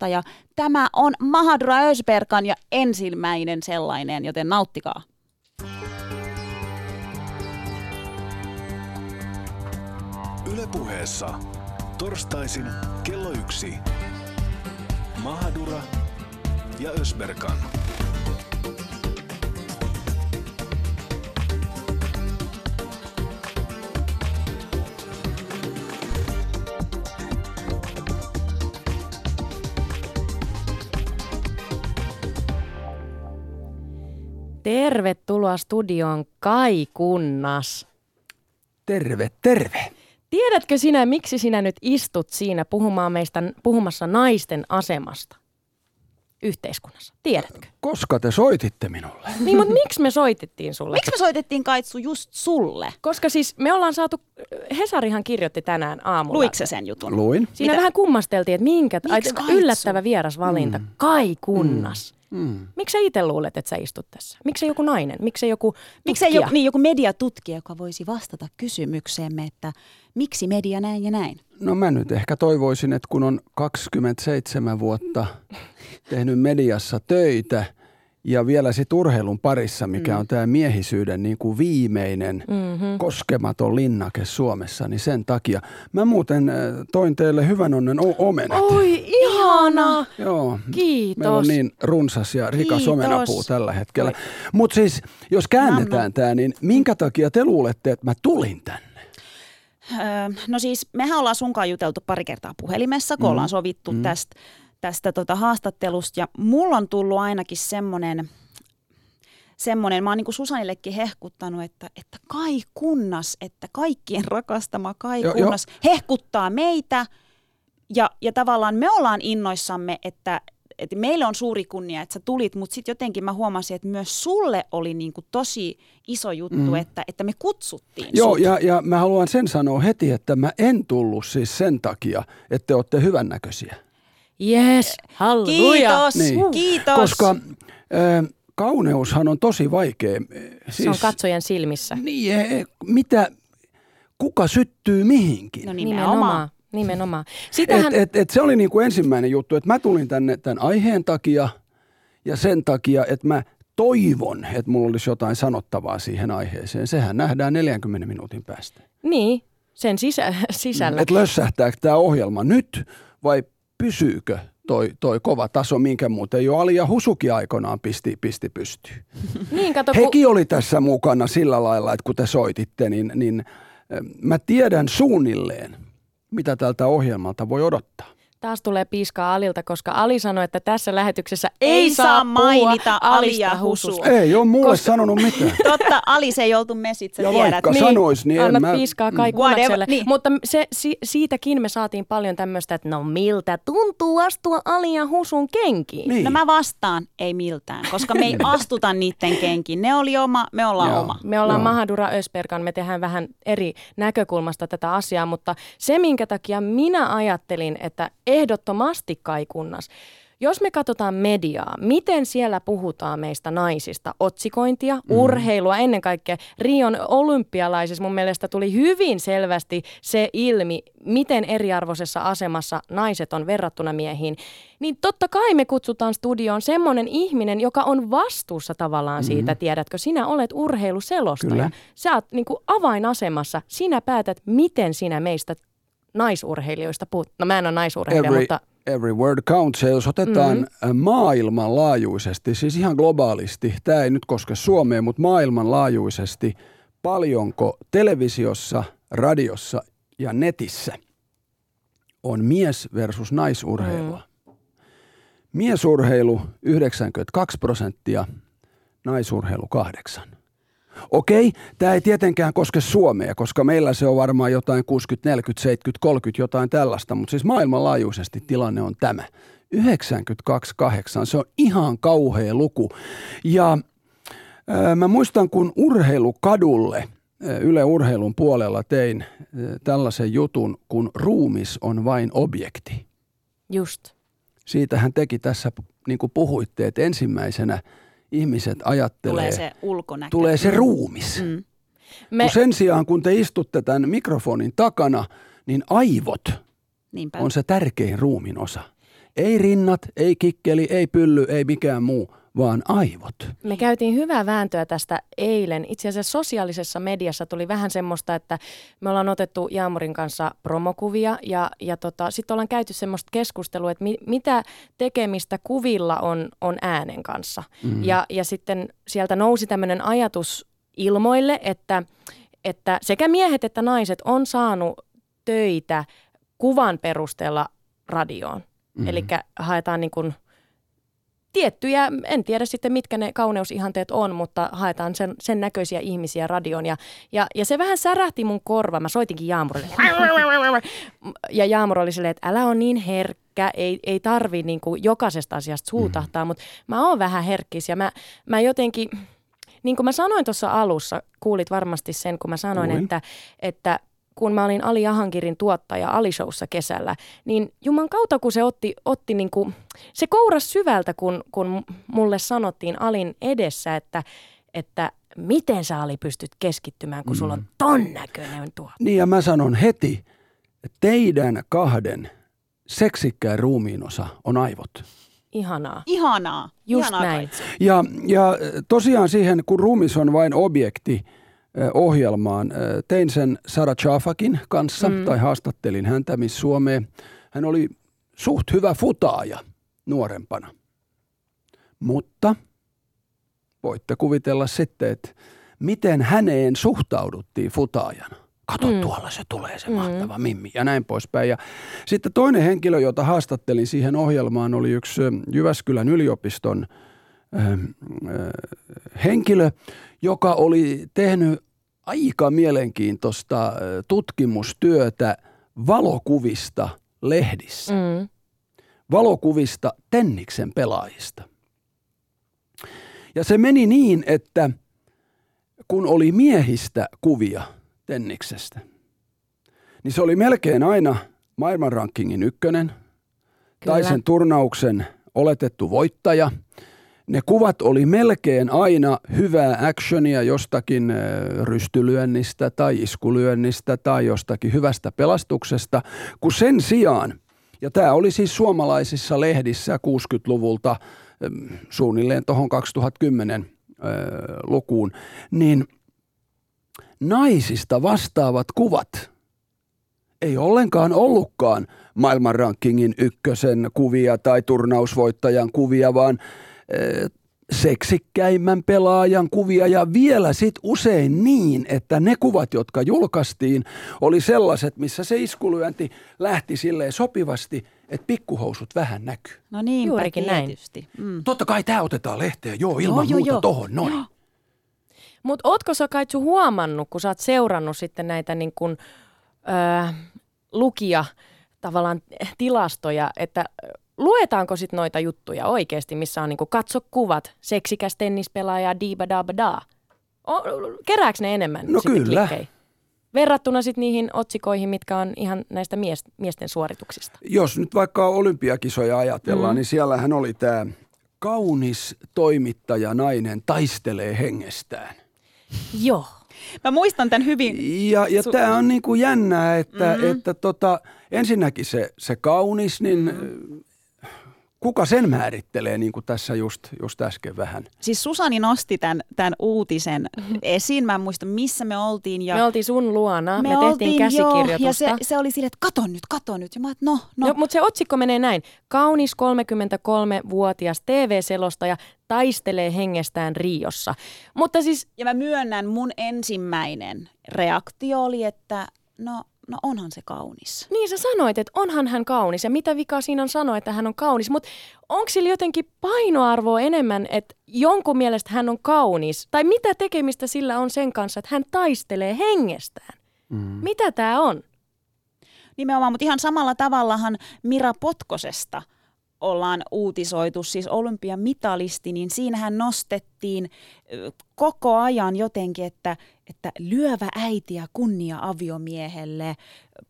[0.03, 0.24] 13.18 ja
[0.55, 5.01] tämä on Mahadura Ösberkan ja ensimmäinen sellainen, joten nauttikaa.
[10.57, 11.39] Ylepuheessa
[11.97, 12.65] torstaisin
[13.03, 13.73] kello yksi.
[15.23, 15.81] Mahadura
[16.79, 17.57] ja Ösberkan.
[34.63, 37.87] Tervetuloa studioon Kai Kunnas.
[38.85, 39.96] Terve, terve.
[40.29, 45.38] Tiedätkö sinä, miksi sinä nyt istut siinä puhumaan meistä, puhumassa naisten asemasta
[46.43, 47.13] yhteiskunnassa?
[47.24, 47.67] Tiedätkö?
[47.79, 49.29] Koska te soititte minulle?
[49.39, 50.96] Niin, mutta miksi me soitettiin sulle?
[50.96, 52.93] Miksi me soitettiin Kaitsu just sulle?
[53.01, 54.22] Koska siis me ollaan saatu,
[54.77, 56.39] Hesarihan kirjoitti tänään aamulla.
[56.39, 57.15] Luikse sen jutun?
[57.15, 57.48] Luin.
[57.53, 57.77] Siinä Mitä?
[57.77, 60.77] vähän kummasteltiin, että minkä, ai, yllättävä vierasvalinta.
[60.77, 60.88] Mm.
[60.98, 62.13] Kai Kunnas.
[62.13, 62.16] Mm.
[62.29, 62.67] Mm.
[62.75, 64.38] Miksi sä itse luulet, että sä istut tässä?
[64.46, 65.17] Miksi joku nainen?
[65.22, 65.74] Miksi joku
[66.05, 66.41] Miksei tutkija?
[66.41, 69.74] joku, niin, joku mediatutkija, joka voisi vastata kysymykseemme, että
[70.15, 71.38] miksi media näin ja näin?
[71.60, 75.25] No mä nyt ehkä toivoisin, että kun on 27 vuotta
[76.10, 77.65] tehnyt mediassa töitä
[78.23, 80.19] ja vielä sit urheilun parissa, mikä Mm.
[80.19, 82.97] on tämä miehisyyden niin kuin viimeinen Mm-hmm.
[82.97, 85.62] koskematon linnake Suomessa, niin sen takia.
[85.91, 86.56] Mä muuten äh,
[86.91, 88.62] toin teille hyvän onnen o- omenat.
[88.62, 89.06] Oi,
[89.47, 90.05] ihana!
[90.17, 91.17] Joo, Kiitos.
[91.19, 92.88] Meillä on niin runsas ja rikas Kiitos.
[92.88, 94.12] omenapuu tällä hetkellä.
[94.53, 98.88] Mutta siis, jos käännetään tämä, niin minkä takia te luulette, että mä tulin tänne?
[99.91, 99.99] Öö,
[100.47, 103.31] no siis mehän ollaan sunkaan juteltu pari kertaa puhelimessa, kun Mm.
[103.31, 104.01] ollaan sovittu Mm.
[104.01, 104.39] tästä,
[104.81, 106.19] tästä tota haastattelusta.
[106.19, 108.29] Ja mulla on tullut ainakin semmoinen,
[109.57, 115.29] semmoinen mä oon niin Susanillekin hehkuttanut, että, että Kai Kunnas, että kaikkien rakastama Kai Jo-
[115.29, 115.33] jo.
[115.43, 117.05] Kunnas hehkuttaa meitä.
[117.95, 120.41] Ja, ja tavallaan me ollaan innoissamme, että,
[120.80, 124.23] että meille on suuri kunnia, että sä tulit, mutta sitten jotenkin mä huomasin, että myös
[124.23, 126.76] sulle oli niin kuin tosi iso juttu, Mm.
[126.76, 128.39] että, että me kutsuttiin Joo, sut.
[128.39, 132.65] ja, ja mä haluan sen sanoa heti, että mä en tullut siis sen takia, että
[132.67, 133.76] te olette hyvännäköisiä.
[134.41, 135.89] Yes, halleluja.
[135.89, 136.52] Kiitos, Niin.
[136.52, 136.95] kiitos.
[136.95, 140.19] Koska äh, kauneushan on tosi vaikea.
[140.69, 141.95] Siis, Se on katsojan silmissä.
[141.95, 143.32] Niin, eh, mitä,
[144.17, 145.65] kuka syttyy mihinkin?
[145.65, 146.10] No nimenomaan.
[146.12, 146.50] Nimenomaan.
[147.51, 150.62] Sitähän, Et, et, et se oli niin kuin ensimmäinen juttu, että mä tulin tänne tämän
[150.62, 151.49] aiheen takia
[152.25, 153.43] ja sen takia, että mä
[153.75, 156.88] toivon, että mulla olisi jotain sanottavaa siihen aiheeseen.
[156.88, 158.82] Sehän nähdään 40 minuutin päästä.
[159.03, 159.41] niin,
[159.73, 161.01] sen sisä, sisällä.
[161.01, 162.88] Että lössähtääkö tämä ohjelma nyt
[163.23, 163.43] vai
[163.77, 169.03] pysyykö toi, toi kova taso, minkä muuten jo Ali ja Husuki aikoinaan pisti, pisti pystyyn.
[169.51, 173.45] Niin, kato, kun, Hekin oli tässä mukana sillä lailla, että kun te soititte, niin, niin
[174.21, 175.75] mä tiedän suunnilleen,
[176.31, 178.16] mitä tältä ohjelmalta voi odottaa.
[178.39, 183.60] Taas tulee piiskaa Alilta, koska Ali sanoi, että tässä lähetyksessä ei, Ei saa mainita Alia.
[183.62, 184.06] Husua.
[184.06, 185.52] Ei ole mulle Koska- sanonut mitään.
[185.71, 187.52] Totta, Ali, se ei oltu mesit, sä Ja tiedät.
[187.52, 189.38] vaikka sanois, niin en Annat mä- piiskaa Kai Mm.
[189.38, 189.86] Whatever, Kunnakselle.
[189.88, 190.04] niin.
[190.08, 195.08] Mutta se, si, siitäkin me saatiin paljon tämmöistä, että no miltä tuntuu astua Ali ja
[195.08, 196.10] Husun kenkiin.
[196.10, 196.23] Niin.
[196.23, 199.82] No mä vastaan, ei miltään, koska me ei astuta niiden kenkiin.
[199.82, 201.00] Ne oli oma, me ollaan Joo.
[201.02, 201.15] oma.
[201.23, 201.63] Me ollaan Joo.
[201.71, 207.78] Mahadura Ösperkan, me tehdään vähän eri näkökulmasta tätä asiaa, mutta se minkä takia minä ajattelin,
[207.82, 209.88] että ehdottomasti Kai Kunnas,
[210.39, 215.02] jos me katsotaan mediaa, miten siellä puhutaan meistä naisista, otsikointia, mm.
[215.15, 222.80] urheilua, ennen kaikkea Rion olympialaisissa mun mielestä tuli hyvin selvästi se ilmi, miten eriarvoisessa asemassa
[222.91, 224.36] naiset on verrattuna miehiin,
[224.80, 229.36] niin totta kai me kutsutaan studioon semmoinen ihminen, joka on vastuussa tavallaan mm-hmm.
[229.36, 231.52] siitä, tiedätkö, sinä olet urheiluselostaja.
[231.52, 231.71] Kyllä.
[231.95, 235.56] Sä oot niin kuin avainasemassa, sinä päätät, miten sinä meistä
[236.13, 237.28] naisurheilijoista puhut.
[237.39, 238.60] No mä en ole naisurheilija, every, mutta...
[238.88, 239.84] Every word counts.
[239.84, 240.98] Ja jos otetaan mm-hmm.
[240.98, 246.54] maailmanlaajuisesti, siis ihan globaalisti, tämä ei nyt koske Suomea, mutta maailmanlaajuisesti,
[247.02, 249.82] paljonko televisiossa, radiossa
[250.20, 250.93] ja netissä
[252.24, 254.17] on mies versus naisurheilua.
[254.17, 254.54] Mm.
[255.54, 258.26] Miesurheilu 92 prosenttia,
[259.06, 260.37] naisurheilu 8.
[261.12, 265.97] Okei, tämä ei tietenkään koske Suomea, koska meillä se on varmaan jotain 60, 40, 70,
[266.01, 269.23] 30, jotain tällaista, mutta siis maailmanlaajuisesti tilanne on tämä.
[269.75, 269.79] 92-8,
[271.23, 272.89] se on ihan kauhea luku.
[273.43, 273.77] Ja
[274.67, 277.10] ää, mä muistan, kun urheilukadulle
[277.62, 279.25] Yle Urheilun puolella tein
[279.83, 283.05] tällaisen jutun, kun ruumis on vain objekti.
[283.71, 284.01] Just.
[284.65, 285.71] Siitä hän teki tässä,
[286.07, 287.81] niin kuin puhuitte, että ensimmäisenä–
[288.31, 289.33] ihmiset ajattelee.
[289.33, 290.29] Tulee se ulkonäkö.
[290.29, 291.41] Tulee se ruumis.
[291.43, 291.63] Mm.
[292.31, 292.43] Me...
[292.43, 295.25] Kun sen sijaan, kun te istutte tämän mikrofonin takana,
[295.65, 296.43] niin aivot
[297.11, 297.39] Niinpä.
[297.39, 298.81] on se tärkein ruumin osa.
[299.37, 303.36] Ei rinnat, ei kikkeli, ei pylly, ei mikään muu, vaan aivot.
[303.63, 305.86] Me käytiin hyvää vääntöä tästä eilen.
[305.89, 308.60] Itse asiassa sosiaalisessa mediassa tuli vähän semmoista, että
[309.00, 314.04] me ollaan otettu Jaamurin kanssa promokuvia ja, ja tota, sitten ollaan käyty semmoista keskustelua, että
[314.04, 314.63] mi, mitä
[314.98, 317.63] tekemistä kuvilla on, on äänen kanssa.
[317.84, 318.04] Mm.
[318.04, 320.67] Ja, ja sitten sieltä nousi tämmöinen ajatus
[320.98, 322.04] ilmoille, että,
[322.65, 324.93] että sekä miehet että naiset on saanut
[325.46, 326.06] töitä
[326.58, 327.65] kuvan perusteella
[328.10, 328.63] radioon.
[328.98, 329.08] Mm.
[329.08, 329.26] Eli
[329.60, 330.34] haetaan niin kuin–
[331.58, 336.86] tiettyjä, en tiedä sitten mitkä ne kauneusihanteet on, mutta haetaan sen, sen näköisiä ihmisiä radion.
[336.86, 336.98] Ja,
[337.32, 339.00] ja, ja se vähän särähti mun korva.
[339.00, 339.96] Mä soitinkin Jaamurille.
[341.52, 345.56] Ja Jaamur oli silleen, että älä on niin herkkä, ei, ei tarvi niin kuin jokaisesta
[345.56, 346.48] asiasta suutahtaa, mm.
[346.48, 348.12] mutta mä oon vähän herkkis ja mä,
[348.46, 349.10] mä jotenkin,
[349.84, 353.22] niin kuin mä sanoin tuossa alussa, kuulit varmasti sen, kun mä sanoin, että,
[353.60, 354.00] että
[354.38, 359.34] kun mä olin Ali Ahankirin tuottaja Alishowssa kesällä, niin juman kautta kun se otti, otti
[359.34, 359.73] niin kuin,
[360.13, 364.23] se kouras syvältä, kun, kun mulle sanottiin Alin edessä, että,
[364.73, 367.38] että miten sä Ali pystyt keskittymään, kun mm.
[367.38, 367.65] sulla on mm.
[367.78, 368.91] ton näköinen tuo.
[369.00, 370.26] Niin ja mä sanon heti,
[371.00, 372.30] teidän kahden
[372.88, 375.04] seksikkään ruumiinosa on aivot.
[375.52, 376.04] Ihanaa.
[376.06, 376.69] Ihanaa.
[376.86, 377.50] Just Ihanaa näin.
[377.80, 381.26] Ja, ja tosiaan siihen, kun ruumis on vain objekti,
[381.93, 382.71] ohjelmaan.
[383.08, 385.25] Tein sen Sara Chafakin kanssa, mm.
[385.25, 387.08] tai haastattelin häntä Miss Suomeen.
[387.51, 387.89] Hän oli
[388.36, 389.60] suht hyvä futaaja
[390.06, 390.71] nuorempana.
[391.99, 392.56] Mutta
[393.84, 395.30] voitte kuvitella sitten, että
[395.80, 398.36] miten häneen suhtauduttiin futaajana.
[398.65, 399.01] Kato mm.
[399.01, 399.95] tuolla se tulee se mm.
[399.95, 401.49] mahtava mimmi ja näin poispäin.
[401.49, 401.58] Ja
[402.06, 406.86] sitten toinen henkilö, jota haastattelin siihen ohjelmaan, oli yksi Jyväskylän yliopiston
[409.23, 409.71] henkilö,
[410.21, 411.63] joka oli tehnyt
[412.05, 413.73] aika mielenkiintoista
[414.07, 415.38] tutkimustyötä
[415.88, 416.89] valokuvista
[417.21, 417.93] lehdissä.
[417.93, 418.29] Mm.
[419.12, 421.43] Valokuvista Tenniksen pelaajista.
[423.36, 424.69] Ja se meni niin, että
[425.88, 427.62] kun oli miehistä kuvia
[428.05, 428.79] Tenniksestä,
[430.03, 431.15] niin se oli melkein aina
[431.55, 433.93] maailmanrankingin ykkönen Kyllä.
[433.93, 436.51] tai sen turnauksen oletettu voittaja–
[437.27, 441.13] ne kuvat oli melkein aina hyvää actionia jostakin
[441.63, 446.01] rystylyönnistä tai iskulyönnistä tai jostakin hyvästä pelastuksesta,
[446.41, 447.39] kun sen sijaan,
[447.81, 450.95] ja tämä oli siis suomalaisissa lehdissä 60-luvulta
[451.89, 453.69] suunnilleen tuohon 2010
[454.67, 455.11] lukuun,
[455.51, 455.85] niin
[457.19, 459.31] naisista vastaavat kuvat
[460.41, 466.37] ei ollenkaan ollutkaan maailmanrankingin ykkösen kuvia tai turnausvoittajan kuvia, vaan
[467.71, 473.84] seksikkäimmän pelaajan kuvia ja vielä sit usein niin, että ne kuvat, jotka julkaistiin,
[474.21, 479.56] oli sellaiset, missä se iskulyönti lähti silleen sopivasti, että pikkuhousut vähän näkyy.
[479.71, 481.10] No niin, Juurikin tietysti.
[481.17, 481.28] Näin.
[481.28, 481.43] Mm.
[481.43, 484.26] Totta kai tämä otetaan lehteen, joo, ilman joo, muuta joo, tohon, noin.
[485.43, 488.97] Mutta ootko sä Kaitsu huomannut, kun sä oot seurannut sitten näitä niin kun,
[489.69, 490.13] öö,
[490.71, 491.26] lukia
[491.82, 492.21] tavallaan
[492.58, 493.65] tilastoja, että
[494.17, 499.58] luetaanko sitten noita juttuja oikeasti, missä on niinku katso kuvat, seksikäs tennispelaaja, diiba da ba
[499.58, 499.82] da?
[501.06, 502.47] Kerääkö ne enemmän No kyllä.
[502.47, 502.67] Klikkei?
[503.34, 507.39] Verrattuna sitten niihin otsikoihin, mitkä on ihan näistä mies, miesten suorituksista.
[507.41, 509.75] Jos nyt vaikka olympiakisoja ajatellaan, mm.
[509.75, 510.86] niin siellähän oli tämä
[511.39, 515.15] kaunis toimittaja nainen taistelee hengestään.
[516.01, 516.25] Joo.
[516.84, 518.10] Mä muistan tämän hyvin.
[518.12, 520.32] Ja, ja Su- tämä on niin kuin jännää, että, mm-hmm.
[520.32, 520.99] että tota,
[521.32, 523.84] ensinnäkin se, se kaunis, niin mm-hmm
[524.88, 527.84] kuka sen määrittelee, niin kuin tässä just, just äsken vähän?
[528.00, 530.30] Siis Susani nosti tämän, tämän uutisen
[530.62, 531.06] esiin.
[531.06, 532.41] Mä en muista, missä me oltiin.
[532.41, 533.62] Ja me oltiin sun luona.
[533.62, 535.04] Me, me oltiin, tehtiin käsikirjoitusta.
[535.04, 536.76] Joo, ja se, se oli silleen, että kato nyt, kato nyt.
[536.76, 537.47] Ja mä et, no, no.
[537.47, 538.63] no mutta se otsikko menee näin.
[538.88, 541.97] Kaunis 33-vuotias TV-selostaja
[542.28, 544.15] taistelee hengestään Riossa.
[544.54, 545.08] Mutta siis...
[545.17, 550.88] Ja mä myönnän, mun ensimmäinen reaktio oli, että no no onhan se kaunis.
[550.91, 554.08] Niin sä sanoit, että onhan hän kaunis ja mitä vikaa siinä on sanoa, että hän
[554.08, 554.69] on kaunis, mutta
[555.10, 559.47] onko sillä jotenkin painoarvoa enemmän, että jonkun mielestä hän on kaunis?
[559.51, 563.19] Tai mitä tekemistä sillä on sen kanssa, että hän taistelee hengestään?
[563.49, 563.58] Mm.
[563.60, 564.63] Mitä tämä on?
[565.77, 568.82] Nimenomaan, mutta ihan samalla tavallahan Mira Potkosesta–
[569.41, 573.69] ollaan uutisoitu, siis olympiamitalisti, niin siinähän nostettiin
[574.56, 576.17] koko ajan jotenkin, että,
[576.50, 579.56] että lyövä äiti ja kunnia aviomiehelle,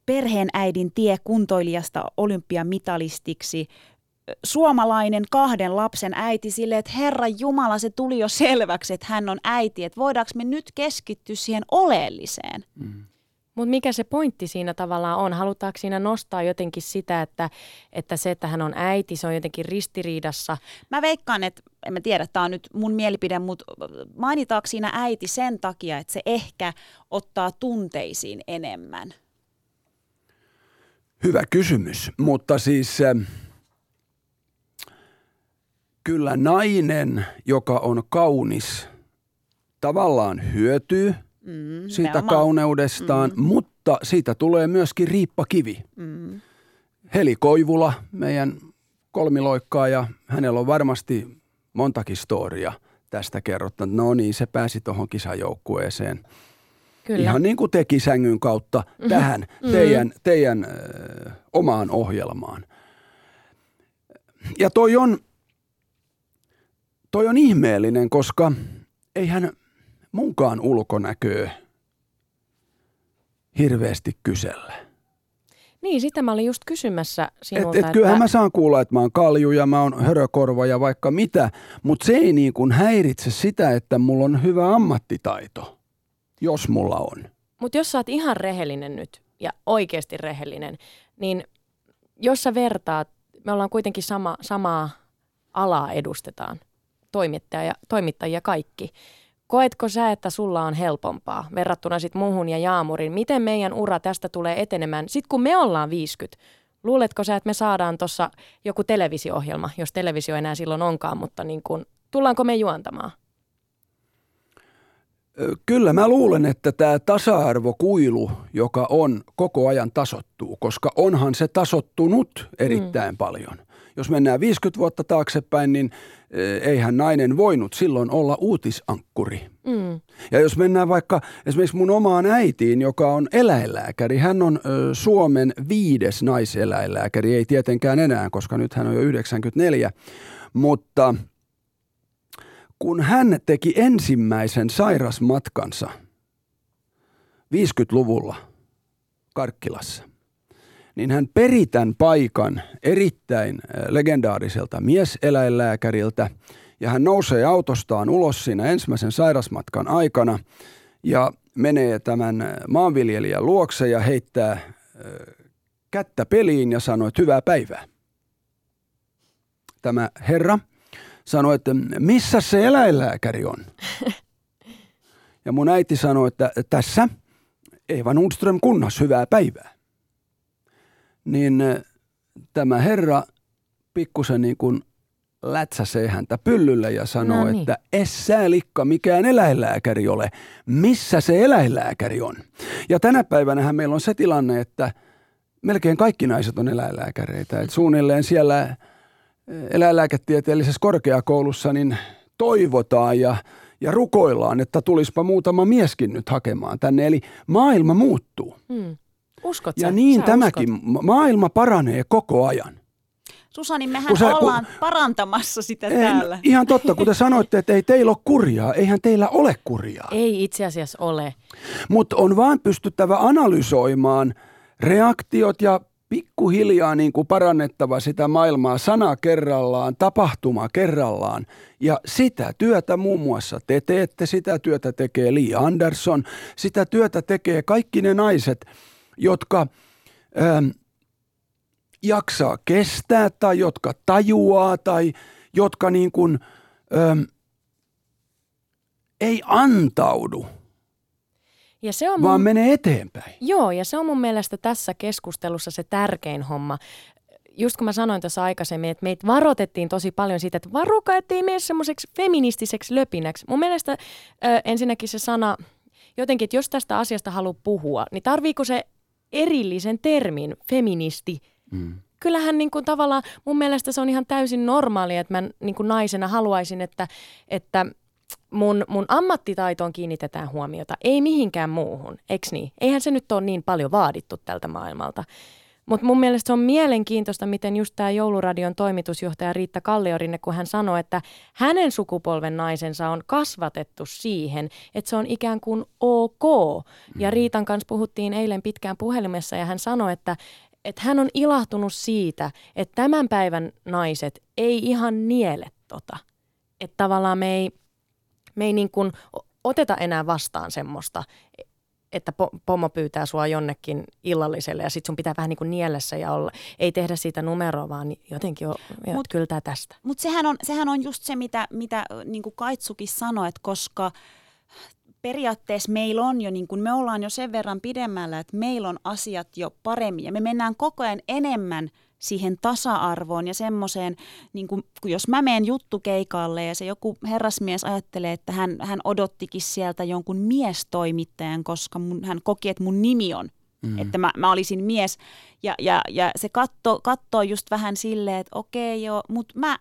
[0.06, 3.68] perheen äidin tie kuntoilijasta olympiamitalistiksi,
[4.46, 9.38] suomalainen kahden lapsen äiti sille, että Herra Jumala, se tuli jo selväksi, että hän on
[9.44, 12.66] äiti, että voidaanko me nyt keskittyä siihen oleelliseen.
[12.76, 13.04] Mm.
[13.58, 15.34] Mutta mikä se pointti siinä tavallaan on?
[15.34, 17.50] Halutaanko siinä nostaa jotenkin sitä, että,
[17.94, 20.58] että se, että hän on äiti, se on jotenkin ristiriidassa?
[20.90, 23.66] Mä veikkaan, että en mä tiedä, tämä on nyt mun mielipide, mutta
[24.16, 26.74] mainitaanko siinä äiti sen takia, että se ehkä
[27.12, 29.14] ottaa tunteisiin enemmän?
[31.24, 33.28] Hyvä kysymys, mutta siis äh,
[36.04, 38.88] kyllä nainen, joka on kaunis,
[39.82, 41.16] tavallaan hyötyy–
[41.48, 43.44] mm, siitä kauneudestaan, mm.
[43.44, 45.84] mutta siitä tulee myöskin riippakivi.
[45.96, 46.42] Mm.
[47.14, 48.58] Heli Koivula, meidän
[49.12, 51.38] kolmiloikkaaja, hänellä on varmasti
[51.74, 52.74] montakin storia
[53.10, 53.96] tästä kerrottanut.
[53.96, 56.26] No niin, se pääsi tuohon kisajoukkueeseen.
[57.04, 57.24] Kyllä.
[57.24, 59.10] Ihan niin kuin teki sängyn kautta mm-hmm.
[59.10, 59.72] tähän mm-hmm.
[59.72, 62.66] teidän, teidän ö, omaan ohjelmaan.
[64.60, 65.18] Ja toi on,
[67.12, 68.52] toi on ihmeellinen, koska
[69.16, 69.52] eihän–
[70.18, 71.52] munkaan ulkonäköä
[73.58, 74.74] hirveästi kysellä.
[75.82, 77.80] Niin, sitä mä olin just kysymässä sinulta.
[77.80, 80.80] Et, et kyllähän mä saan kuulla, että mä oon kalju ja mä oon hörökorva ja
[80.80, 81.52] vaikka mitä,
[81.84, 85.80] mutta se ei niin kuin häiritse sitä, että mulla on hyvä ammattitaito,
[86.42, 87.30] jos mulla on.
[87.62, 90.78] Mutta jos sä oot ihan rehellinen nyt ja oikeasti rehellinen,
[91.20, 91.44] niin
[92.20, 93.10] jos sä vertaat,
[93.44, 94.90] me ollaan kuitenkin sama, samaa
[95.54, 96.60] alaa edustetaan,
[97.12, 98.94] toimittajia, toimittajia kaikki,
[99.48, 103.12] Koetko sä, että sulla on helpompaa verrattuna sit muuhun ja Jaamurin?
[103.12, 105.10] Miten meidän ura tästä tulee etenemään?
[105.10, 106.38] Sitten kun me ollaan 50,
[106.84, 108.32] luuletko sä, että me saadaan tuossa
[108.66, 113.12] joku televisio-ohjelma, jos televisio enää silloin onkaan, mutta niin kun, tullaanko me juontamaan?
[115.66, 122.50] Kyllä mä luulen, että tämä tasa-arvokuilu, joka on koko ajan tasottuu, koska onhan se tasottunut
[122.60, 123.18] erittäin mm.
[123.18, 123.67] paljon.
[123.98, 125.92] Jos mennään 50 vuotta taaksepäin, niin
[126.32, 129.50] eh, eihän nainen voinut silloin olla uutisankkuri.
[129.68, 130.02] Mm.
[130.32, 134.18] Ja jos mennään vaikka esimerkiksi mun omaan äitiin, joka on eläinlääkäri.
[134.18, 139.92] Hän on ö, Suomen viides naiseläinlääkäri, ei tietenkään enää, koska nyt hän on jo 94.
[140.54, 141.16] Mutta
[142.80, 145.90] kun hän teki ensimmäisen sairasmatkansa
[147.56, 148.36] 50-luvulla
[149.34, 150.04] Karkkilassa–
[150.98, 156.30] niin hän peri tämän paikan erittäin äh, legendaariselta mieseläinlääkäriltä
[156.80, 160.40] ja hän nousee autostaan ulos siinä ensimmäisen sairasmatkan aikana
[161.04, 164.62] ja menee tämän äh, maanviljelijän luokse ja heittää äh,
[165.92, 167.86] kättä peliin ja sanoo, että hyvää päivää.
[169.82, 170.60] Tämä herra
[171.26, 173.66] sanoi, että missä se eläinlääkäri on?
[175.46, 177.10] Ja mun äiti sanoi, että tässä
[177.90, 179.77] Eva Nordström kunnas, hyvää päivää
[181.28, 181.64] niin
[182.54, 183.24] tämä herra
[183.94, 184.82] pikkusen niin kuin
[185.44, 187.60] lätsäsee häntä pyllylle ja sanoo, no niin.
[187.60, 190.30] että essää likka mikään eläinlääkäri ole.
[190.66, 192.36] Missä se eläinlääkäri on?
[192.90, 194.92] Ja tänä päivänä meillä on se tilanne, että
[195.62, 197.62] melkein kaikki naiset on eläinlääkäreitä.
[197.62, 198.76] Et suunnilleen siellä
[199.70, 201.98] eläinlääketieteellisessä korkeakoulussa niin
[202.38, 203.36] toivotaan ja,
[203.82, 207.08] ja rukoillaan, että tulispa muutama mieskin nyt hakemaan tänne.
[207.08, 208.56] Eli maailma muuttuu.
[208.74, 208.98] Hmm.
[209.48, 209.92] Uskot Ja sä?
[209.92, 210.74] niin sä tämäkin.
[210.74, 211.04] Uskot?
[211.04, 212.80] Maailma paranee koko ajan.
[213.50, 216.40] Susani, mehän Kun sä- kun- ollaan parantamassa sitä Ei, täällä.
[216.44, 218.74] ihan totta, kun te sanoitte, että ei teillä ole kurjaa.
[218.74, 220.08] Eihän teillä ole kurjaa.
[220.12, 221.34] Ei itse asiassa ole.
[221.90, 224.34] Mutta on vaan pystyttävä analysoimaan
[224.80, 231.46] reaktiot ja pikkuhiljaa niin kuin parannettava sitä maailmaa sana kerrallaan, tapahtuma kerrallaan.
[231.80, 236.24] Ja sitä työtä muun muassa te teette, sitä työtä tekee Lee Anderson,
[236.56, 238.66] sitä työtä tekee kaikki ne naiset,
[239.18, 239.68] jotka
[240.42, 240.68] ähm,
[242.04, 245.14] jaksaa kestää tai jotka tajuaa tai
[245.54, 246.40] jotka niin kuin,
[246.98, 247.22] ähm,
[249.22, 250.46] ei antaudu,
[251.82, 252.44] Ja se on vaan mun...
[252.44, 253.34] menee eteenpäin.
[253.42, 256.78] Joo, ja se on mun mielestä tässä keskustelussa se tärkein homma.
[257.58, 261.44] Just kun mä sanoin tuossa aikaisemmin, että meitä varoitettiin tosi paljon siitä, että varuka, ettei
[261.44, 263.46] mene semmoiseksi feministiseksi löpinäksi.
[263.50, 263.98] Mun mielestä ö,
[264.66, 265.58] ensinnäkin se sana,
[266.18, 268.84] jotenkin, että jos tästä asiasta haluaa puhua, niin tarviiko se
[269.32, 271.42] erillisen termin, feministi?
[271.72, 272.00] Mm.
[272.20, 275.88] Kyllähän niin kuin tavallaan mun mielestä se on ihan täysin normaalia, että mä niin kuin
[275.88, 277.08] naisena haluaisin, että,
[277.48, 277.86] että
[278.52, 282.72] mun, mun ammattitaitoon kiinnitetään huomiota, ei mihinkään muuhun, eikö niin?
[282.82, 285.24] Eihän se nyt ole niin paljon vaadittu tältä maailmalta.
[285.90, 290.68] Mutta mun mielestä se on mielenkiintoista, miten just tämä Jouluradion toimitusjohtaja Riitta Kalliorinne, kun hän
[290.68, 291.22] sanoi, että
[291.54, 296.44] hänen sukupolven naisensa on kasvatettu siihen, että se on ikään kuin ok.
[297.18, 300.36] Ja Riitan kanssa puhuttiin eilen pitkään puhelimessa ja hän sanoi, että,
[300.86, 306.18] että hän on ilahtunut siitä, että tämän päivän naiset ei ihan niele tota.
[306.82, 307.72] Että tavallaan me ei,
[308.56, 309.12] me ei niin kuin
[309.64, 311.24] oteta enää vastaan semmoista,
[312.12, 316.18] että po- pomo pyytää sua jonnekin illalliselle ja sit sun pitää vähän niin kuin niellessä
[316.18, 316.52] ja olla.
[316.80, 318.76] Ei tehdä siitä numeroa, vaan jotenkin on,
[319.08, 319.96] Mut- kyllä tää tästä.
[320.04, 324.12] Mutta sehän on, sehän on just se, mitä, mitä niin kuin Kaitsukin sanoi, että koska
[325.22, 329.00] periaatteessa meillä on jo, niin kuin me ollaan jo sen verran pidemmällä, että meillä on
[329.04, 334.16] asiat jo paremmin ja me mennään koko ajan enemmän siihen tasa-arvoon ja semmoiseen,
[334.54, 339.00] niin kuin, kun jos mä menen juttukeikalle ja se joku herrasmies ajattelee, että hän, hän
[339.04, 343.50] odottikin sieltä jonkun miestoimittajan, koska mun, hän koki, että mun nimi on
[343.82, 344.00] Mm.
[344.00, 345.18] Että mä, mä olisin mies.
[345.64, 349.80] Ja, ja, ja se katto, kattoo just vähän silleen, että okei joo, mutta mä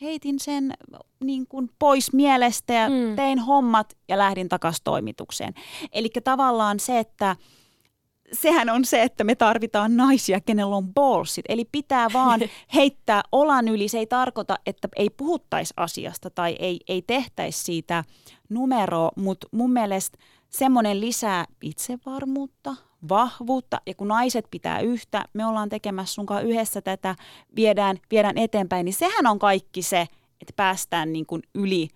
[0.00, 0.74] heitin sen
[1.20, 3.16] niin kuin pois mielestä ja mm.
[3.16, 5.54] tein hommat ja lähdin takaisin toimitukseen.
[5.92, 7.36] Eli tavallaan se, että
[8.32, 11.44] sehän on se, että me tarvitaan naisia, kenellä on ballsit.
[11.48, 12.40] Eli pitää vaan
[12.74, 13.88] heittää olan yli.
[13.88, 18.04] Se ei tarkoita, että ei puhuttaisi asiasta tai ei, ei tehtäisi siitä
[18.48, 22.76] numeroa, mutta mun mielestä semmoinen lisää itsevarmuutta,
[23.08, 27.14] vahvuutta ja kun naiset pitää yhtä, me ollaan tekemässä sunkaan yhdessä tätä,
[27.56, 30.00] viedään, viedään eteenpäin, niin sehän on kaikki se,
[30.40, 31.88] että päästään niin kuin yli.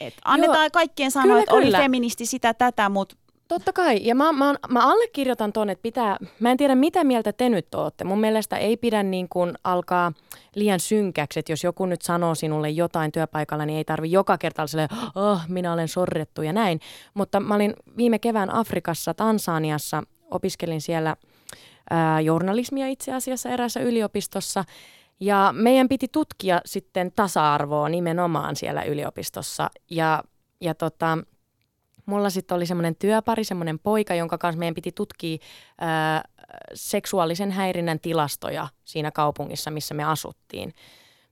[0.00, 1.78] Et annetaan Joo, kaikkien sanoa, kyllä, että oli kyllä.
[1.78, 3.16] feministi sitä tätä, mutta
[3.48, 7.32] Totta kai, ja mä, mä, mä allekirjoitan ton, että pitää, mä en tiedä mitä mieltä
[7.32, 8.04] te nyt ootte.
[8.04, 10.12] Mun mielestä ei pidä niin kuin alkaa
[10.54, 14.66] liian synkäksi, että jos joku nyt sanoo sinulle jotain työpaikalla, niin ei tarvi joka kerta
[14.66, 16.80] silleen, oh, minä olen sorrettu ja näin.
[17.14, 21.16] Mutta mä olin viime kevään Afrikassa, Tansaniassa, opiskelin siellä
[21.90, 24.64] ää, journalismia itse asiassa eräässä yliopistossa.
[25.20, 29.70] Ja meidän piti tutkia sitten tasa-arvoa nimenomaan siellä yliopistossa.
[29.90, 30.22] Ja,
[30.60, 31.18] ja tota,
[32.06, 35.38] mulla sitten oli semmoinen työpari, semmoinen poika, jonka kanssa meidän piti tutkia
[35.80, 36.22] ää,
[36.74, 40.74] seksuaalisen häirinnän tilastoja siinä kaupungissa, missä me asuttiin.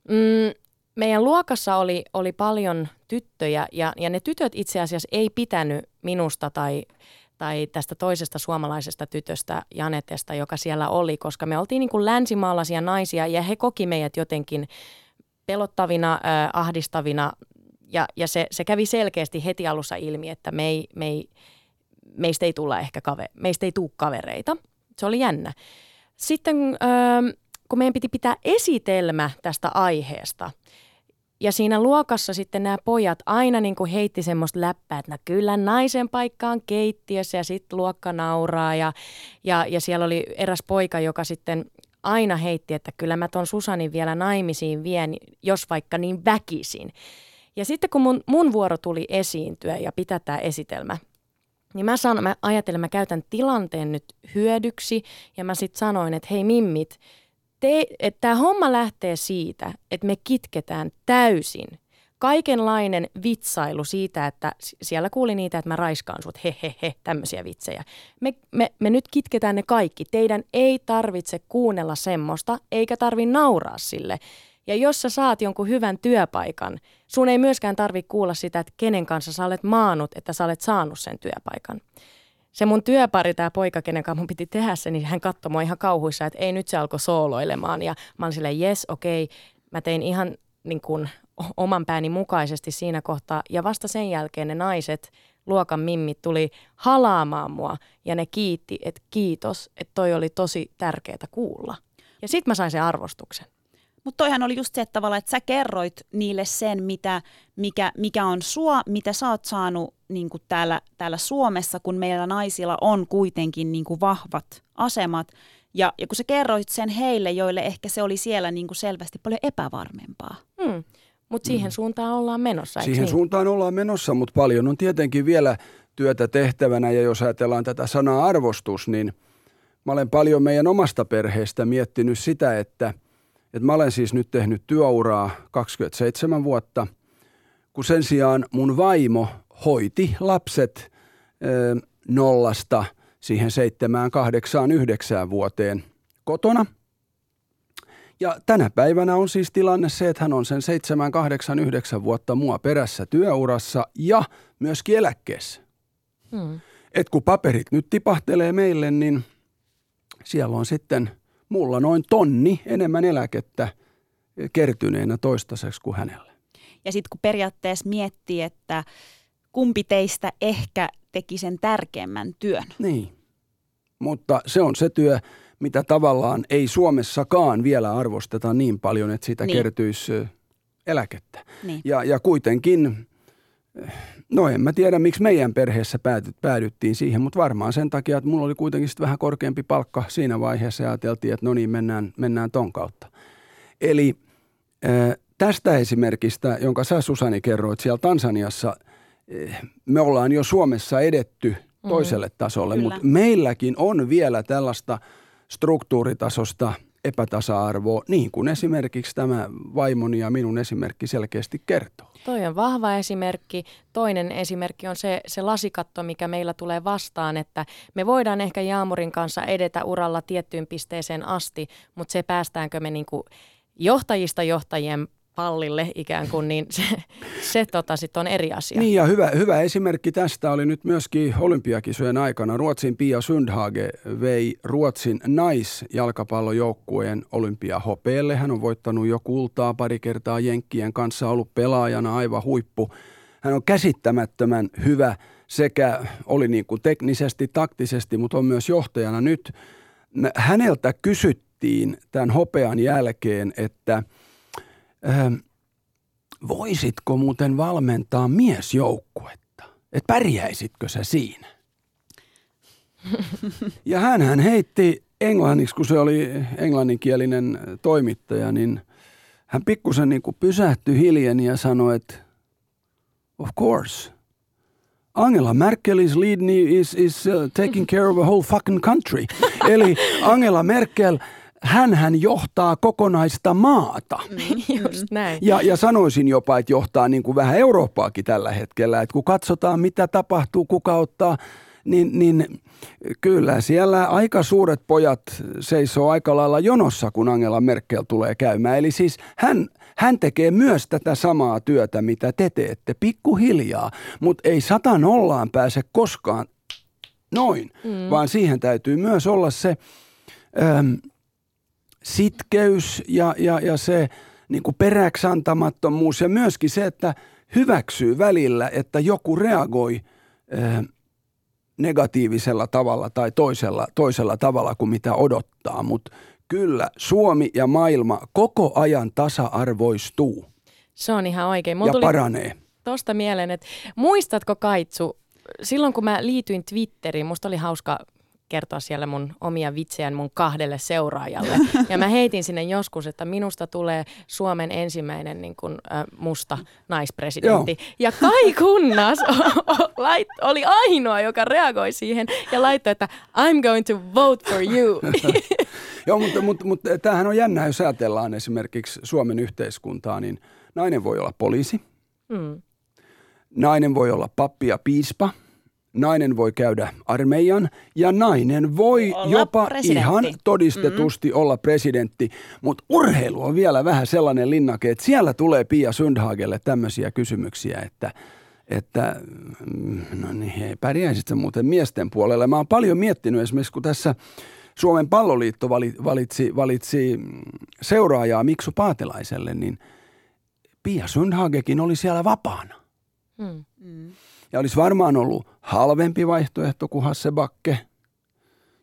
[0.09, 0.53] Mm,
[0.95, 6.49] meidän luokassa oli, oli paljon tyttöjä ja, ja ne tytöt itse asiassa ei pitänyt minusta
[6.49, 6.85] tai,
[7.37, 12.81] tai tästä toisesta suomalaisesta tytöstä Janetesta, joka siellä oli, koska me oltiin niin kuin länsimaalaisia
[12.81, 14.67] naisia ja he koki meidät jotenkin
[15.45, 17.31] pelottavina, äh, ahdistavina
[17.87, 21.29] ja, ja se, se kävi selkeästi heti alussa ilmi, että me ei, me ei,
[22.17, 24.57] meistä ei tulla ehkä kave, meistä ei tule kavereita.
[24.99, 25.53] Se oli jännä.
[26.15, 27.25] Sitten ähm,
[27.69, 30.51] kun meidän piti pitää esitelmä tästä aiheesta,
[31.39, 35.57] ja siinä luokassa sitten nämä pojat aina niin kuin heitti semmoista läppää, että no kyllä
[35.57, 38.75] naisen paikka on keittiössä ja sitten luokka nauraa.
[38.75, 38.93] Ja,
[39.43, 41.65] ja, ja siellä oli eräs poika, joka sitten
[42.03, 46.89] aina heitti, että kyllä mä ton Susanin vielä naimisiin vien, jos vaikka niin väkisin.
[47.55, 50.97] Ja sitten kun mun, mun vuoro tuli esiintyä ja pitää tämä esitelmä,
[51.73, 55.03] niin mä, sanon, mä ajattelin, mä käytän tilanteen nyt hyödyksi
[55.37, 56.99] ja mä sitten sanoin, että hei mimmit,
[57.99, 61.67] että tämä homma lähtee siitä, että me kitketään täysin
[62.19, 67.43] kaikenlainen vitsailu siitä, että siellä kuuli niitä, että mä raiskaan sut, he he he, tämmöisiä
[67.43, 67.83] vitsejä.
[68.21, 70.05] Me, me, me nyt kitketään ne kaikki.
[70.11, 74.17] Teidän ei tarvitse kuunnella semmoista, eikä tarvi nauraa sille.
[74.67, 79.05] Ja jos sä saat jonkun hyvän työpaikan, sun ei myöskään tarvi kuulla sitä, että kenen
[79.05, 81.81] kanssa sä olet maanut, että sä olet saanut sen työpaikan.
[82.51, 85.61] se mun työpari, tämä poika, kenen kanssa mun piti tehdä se, niin hän katsoi mua
[85.61, 87.81] ihan kauhuissa, että ei nyt se alkoi sooloilemaan.
[87.81, 89.37] Ja mä olin silleen, yes, okei, okay.
[89.71, 91.09] mä tein ihan niin kuin,
[91.57, 93.41] oman pääni mukaisesti siinä kohtaa.
[93.49, 95.11] Ja vasta sen jälkeen ne naiset,
[95.45, 101.27] luokan mimmit, tuli halaamaan mua ja ne kiitti, että kiitos, että toi oli tosi tärkeää
[101.31, 101.75] kuulla.
[102.21, 103.47] Ja sitten mä sain sen arvostuksen.
[104.05, 107.21] Mutta toihan oli just se, että tavallaan, että sä kerroit niille sen, mitä,
[107.55, 112.27] mikä, mikä on sua, mitä sä oot saanut niin kuin täällä, täällä Suomessa, kun meillä
[112.27, 115.27] naisilla on kuitenkin niin kuin vahvat asemat.
[115.73, 119.19] Ja, ja kun sä kerroit sen heille, joille ehkä se oli siellä niin kuin selvästi
[119.23, 120.35] paljon epävarmempaa.
[120.63, 120.83] Hmm.
[121.29, 121.71] Mutta siihen mm.
[121.71, 123.11] suuntaan ollaan menossa, Siihen niin?
[123.11, 125.57] suuntaan ollaan menossa, mutta paljon on tietenkin vielä
[125.95, 126.91] työtä tehtävänä.
[126.91, 129.13] Ja jos ajatellaan tätä sanaa arvostus, niin
[129.85, 132.93] mä olen paljon meidän omasta perheestä miettinyt sitä, että–
[133.55, 136.87] että mä olen siis nyt tehnyt työuraa 27 vuotta,
[137.73, 139.27] kun sen sijaan mun vaimo
[139.65, 140.91] hoiti lapset
[141.45, 141.75] ö,
[142.07, 142.85] nollasta
[143.19, 145.83] siihen seitsemään, kahdeksaan, yhdeksään vuoteen
[146.23, 146.65] kotona.
[148.19, 152.35] Ja tänä päivänä on siis tilanne se, että hän on sen 7, 8, 9 vuotta
[152.35, 154.23] mua perässä työurassa ja
[154.59, 155.61] myös eläkkeessä.
[156.31, 156.59] Hmm.
[156.91, 159.23] Et kun paperit nyt tipahtelee meille, niin
[160.23, 161.09] siellä on sitten–
[161.49, 163.67] mulla noin tonni enemmän eläkettä
[164.53, 166.31] kertyneenä toistaiseksi kuin hänellä.
[166.85, 168.83] Ja sitten kun periaatteessa miettii, että
[169.51, 172.63] kumpi teistä ehkä teki sen tärkeimmän työn.
[172.79, 173.09] Niin,
[173.99, 175.19] mutta se on se työ,
[175.59, 179.57] mitä tavallaan ei Suomessakaan vielä arvosteta niin paljon, että siitä niin.
[179.57, 180.13] kertyisi
[180.87, 181.45] eläkettä.
[181.63, 181.81] Niin.
[181.85, 183.07] Ja, ja kuitenkin
[184.29, 185.99] No en mä tiedä, miksi meidän perheessä
[186.41, 190.83] päädyttiin siihen, mutta varmaan sen takia, että mulla oli kuitenkin vähän korkeampi palkka siinä vaiheessa
[190.83, 193.07] ja ajateltiin, että no niin, mennään, mennään ton kautta.
[193.81, 194.15] Eli
[195.37, 198.77] tästä esimerkistä, jonka sä Susani kerroit siellä Tansaniassa,
[199.85, 201.89] me ollaan jo Suomessa edetty mm.
[201.89, 204.99] toiselle tasolle, mm, mutta meilläkin on vielä tällaista
[205.47, 206.73] struktuuritasosta–
[207.05, 212.07] epätasa-arvoa, niin kuin esimerkiksi tämä vaimoni ja minun esimerkki selkeästi kertoo.
[212.25, 213.63] Toi on vahva esimerkki.
[213.93, 219.11] Toinen esimerkki on se, se lasikatto, mikä meillä tulee vastaan, että me voidaan ehkä Jaamurin
[219.11, 223.05] kanssa edetä uralla tiettyyn pisteeseen asti, mutta se päästäänkö me niin
[223.75, 226.83] johtajista johtajien pallille ikään kuin, niin se,
[227.51, 228.79] se tota sit on eri asia.
[228.79, 232.57] Niin ja hyvä, hyvä esimerkki tästä oli nyt myöskin olympiakisojen aikana.
[232.57, 233.89] Ruotsin Pia Sundhage
[234.21, 238.35] vei Ruotsin naisjalkapallojoukkueen olympiahopeelle.
[238.35, 242.89] Hän on voittanut jo kultaa pari kertaa Jenkkien kanssa, ollut pelaajana aivan huippu.
[243.41, 245.15] Hän on käsittämättömän hyvä
[245.47, 249.51] sekä oli niin kuin teknisesti, taktisesti, mutta on myös johtajana nyt.
[250.35, 254.03] Häneltä kysyttiin tämän hopean jälkeen, että–
[255.05, 255.31] Öö,
[256.47, 259.63] voisitko muuten valmentaa miesjoukkuetta?
[259.93, 261.47] Että pärjäisitkö sä siinä?
[263.85, 268.81] Ja hän heitti englanniksi, kun se oli englanninkielinen toimittaja, niin
[269.45, 272.15] hän pikkusen niin kuin pysähtyi hiljeni ja sanoi, että
[273.39, 274.11] of course.
[275.13, 279.25] Angela Merkel is leading, is, is uh, taking care of a whole fucking country.
[279.73, 281.17] Eli Angela Merkel–
[281.65, 284.19] hän johtaa kokonaista maata.
[284.29, 284.37] Mm,
[284.83, 285.39] just näin.
[285.41, 289.01] Ja, ja sanoisin jopa, että johtaa niin kuin vähän Eurooppaakin tällä hetkellä.
[289.01, 291.37] Että kun katsotaan, mitä tapahtuu, kuka ottaa,
[291.85, 292.61] niin, niin
[293.21, 295.21] kyllä siellä aika suuret pojat
[295.59, 298.77] seisoo aika lailla jonossa, kun Angela Merkel tulee käymään.
[298.77, 304.61] Eli siis hän, hän tekee myös tätä samaa työtä, mitä te teette, pikkuhiljaa, mutta ei
[304.61, 306.45] sata nollaan pääse koskaan
[307.31, 308.09] noin, mm.
[308.09, 309.77] vaan siihen täytyy myös olla se...
[310.61, 310.97] Äm,
[312.05, 314.07] sitkeys ja, ja, ja se
[314.49, 317.15] niin kuin peräksantamattomuus ja myöskin se, että
[317.55, 320.01] hyväksyy välillä, että joku reagoi
[320.51, 320.83] ää,
[321.77, 325.83] negatiivisella tavalla tai toisella, toisella tavalla kuin mitä odottaa.
[325.83, 326.11] Mutta
[326.47, 330.45] kyllä Suomi ja maailma koko ajan tasa-arvoistuu.
[330.93, 331.77] Se on ihan oikein.
[331.77, 332.51] Mulla ja paranee.
[332.83, 335.17] Tuosta mieleen, että muistatko Kaitsu,
[335.63, 337.99] silloin kun mä liityin Twitteriin, musta oli hauska
[338.55, 341.57] kertoa siellä mun omia vitsejä mun kahdelle seuraajalle.
[341.89, 347.77] Ja mä heitin sinne joskus, että minusta tulee Suomen ensimmäinen niin kuin, äh, musta naispresidentti.
[347.79, 347.87] Joo.
[347.99, 349.19] Ja Kai Kunnas
[350.41, 355.01] oli ainoa, joka reagoi siihen ja laittoi, että I'm going to vote for you.
[356.07, 360.39] Joo, mutta, mutta, mutta tämähän on jännä, jos ajatellaan esimerkiksi Suomen yhteiskuntaa, niin
[360.75, 361.81] nainen voi olla poliisi,
[362.29, 362.61] mm.
[363.55, 365.29] nainen voi olla pappi ja piispa–
[365.95, 369.99] nainen voi käydä armeijan ja nainen voi olla jopa presidentti.
[369.99, 371.41] ihan todistetusti mm-hmm.
[371.41, 372.29] olla presidentti.
[372.61, 378.11] Mutta urheilu on vielä vähän sellainen linnake, että siellä tulee Pia Sundhagelle tämmöisiä kysymyksiä, että,
[378.67, 379.21] että
[379.75, 382.47] mm, no niin, hei, pärjäisit sä muuten miesten puolella.
[382.47, 384.15] Mä oon paljon miettinyt esimerkiksi, kun tässä
[384.79, 385.69] Suomen palloliitto
[386.03, 387.41] valitsi, valitsi mm,
[387.81, 389.79] seuraajaa Miksu Paatelaiselle, niin
[390.83, 392.75] Pia Sundhagekin oli siellä vapaana.
[393.37, 393.65] Hmm.
[393.77, 394.11] Mm.
[394.51, 397.77] Ja olisi varmaan ollut halvempi vaihtoehto kuin Hasse Bakke,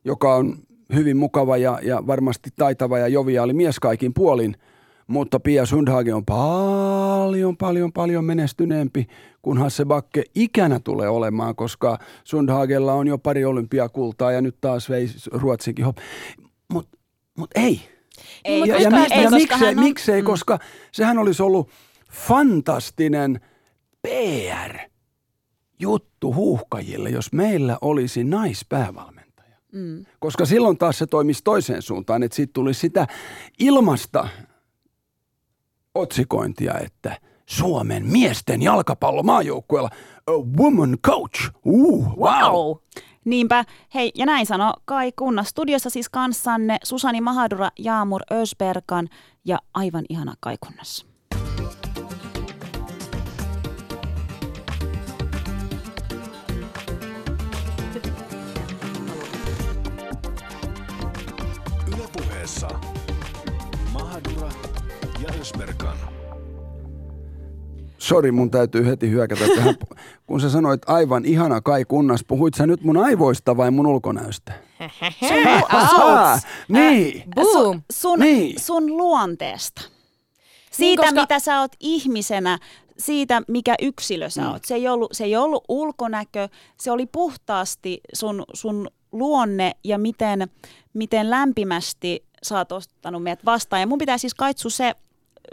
[0.05, 0.57] joka on
[0.95, 4.57] hyvin mukava ja, ja varmasti taitava ja joviaali mies kaikin puolin–
[5.07, 9.07] mutta Pia Sundhage on paljon, paljon, paljon menestyneempi
[9.43, 14.91] kuin Hasse Bakke ikänä tulee olemaan, koska Sundhagella on jo pari olympiakultaa ja nyt taas
[14.91, 15.87] vei Ruotsinkin.
[16.73, 16.99] Mutta
[17.39, 17.81] mut ei.
[18.45, 20.27] Ei, ja, koska, ja, mi, ei, ja koska miksei, on, miksei mm.
[20.27, 20.59] koska
[20.93, 21.69] sehän olisi ollut
[22.11, 23.41] fantastinen
[24.03, 24.92] PR
[25.83, 29.57] juttu huuhkajille, jos meillä olisi naispäävalmentaja.
[29.73, 30.05] Mm.
[30.19, 33.07] Koska silloin taas se toimisi toiseen suuntaan, että siitä tulisi sitä
[33.59, 34.29] ilmasta
[35.95, 39.91] otsikointia, että Suomen miesten jalkapallomaajoukkueella
[40.27, 41.51] a woman coach.
[41.65, 42.53] Uh, wow.
[42.53, 42.77] wow.
[43.25, 43.65] Niinpä.
[43.95, 45.49] Hei, ja näin sano Kai Kunnas.
[45.49, 49.09] Studiossa siis kanssanne Susani Mahadura, Jaamur Ösberkan
[49.45, 51.12] ja aivan ihana Kai Kunnas.
[62.53, 62.69] Ylepuheessa
[63.93, 64.49] Mahadura
[65.23, 65.97] ja Ösberkan.
[67.99, 69.75] Sori, mun täytyy heti hyökätä tähän.
[70.27, 74.53] Kun sä sanoit aivan ihana Kai Kunnas, puhuit sä nyt mun aivoista vai mun ulkonäöstä?
[76.69, 77.25] Niin.
[77.35, 77.83] Boom.
[77.93, 78.61] sun, Niin.
[78.61, 79.83] sun luonteesta.
[80.71, 82.59] Siitä, koska- mitä sä oot ihmisenä,
[82.99, 84.65] siitä, mikä yksilö sä oot.
[84.65, 86.49] Se ei ollut, se ei ollut ulkonäkö,
[86.81, 90.49] se oli puhtaasti sun, sun luonne ja miten,
[90.95, 93.81] miten lämpimästi sä oot ottanut meidät vastaan.
[93.81, 94.95] Ja mun pitää siis kaitsu se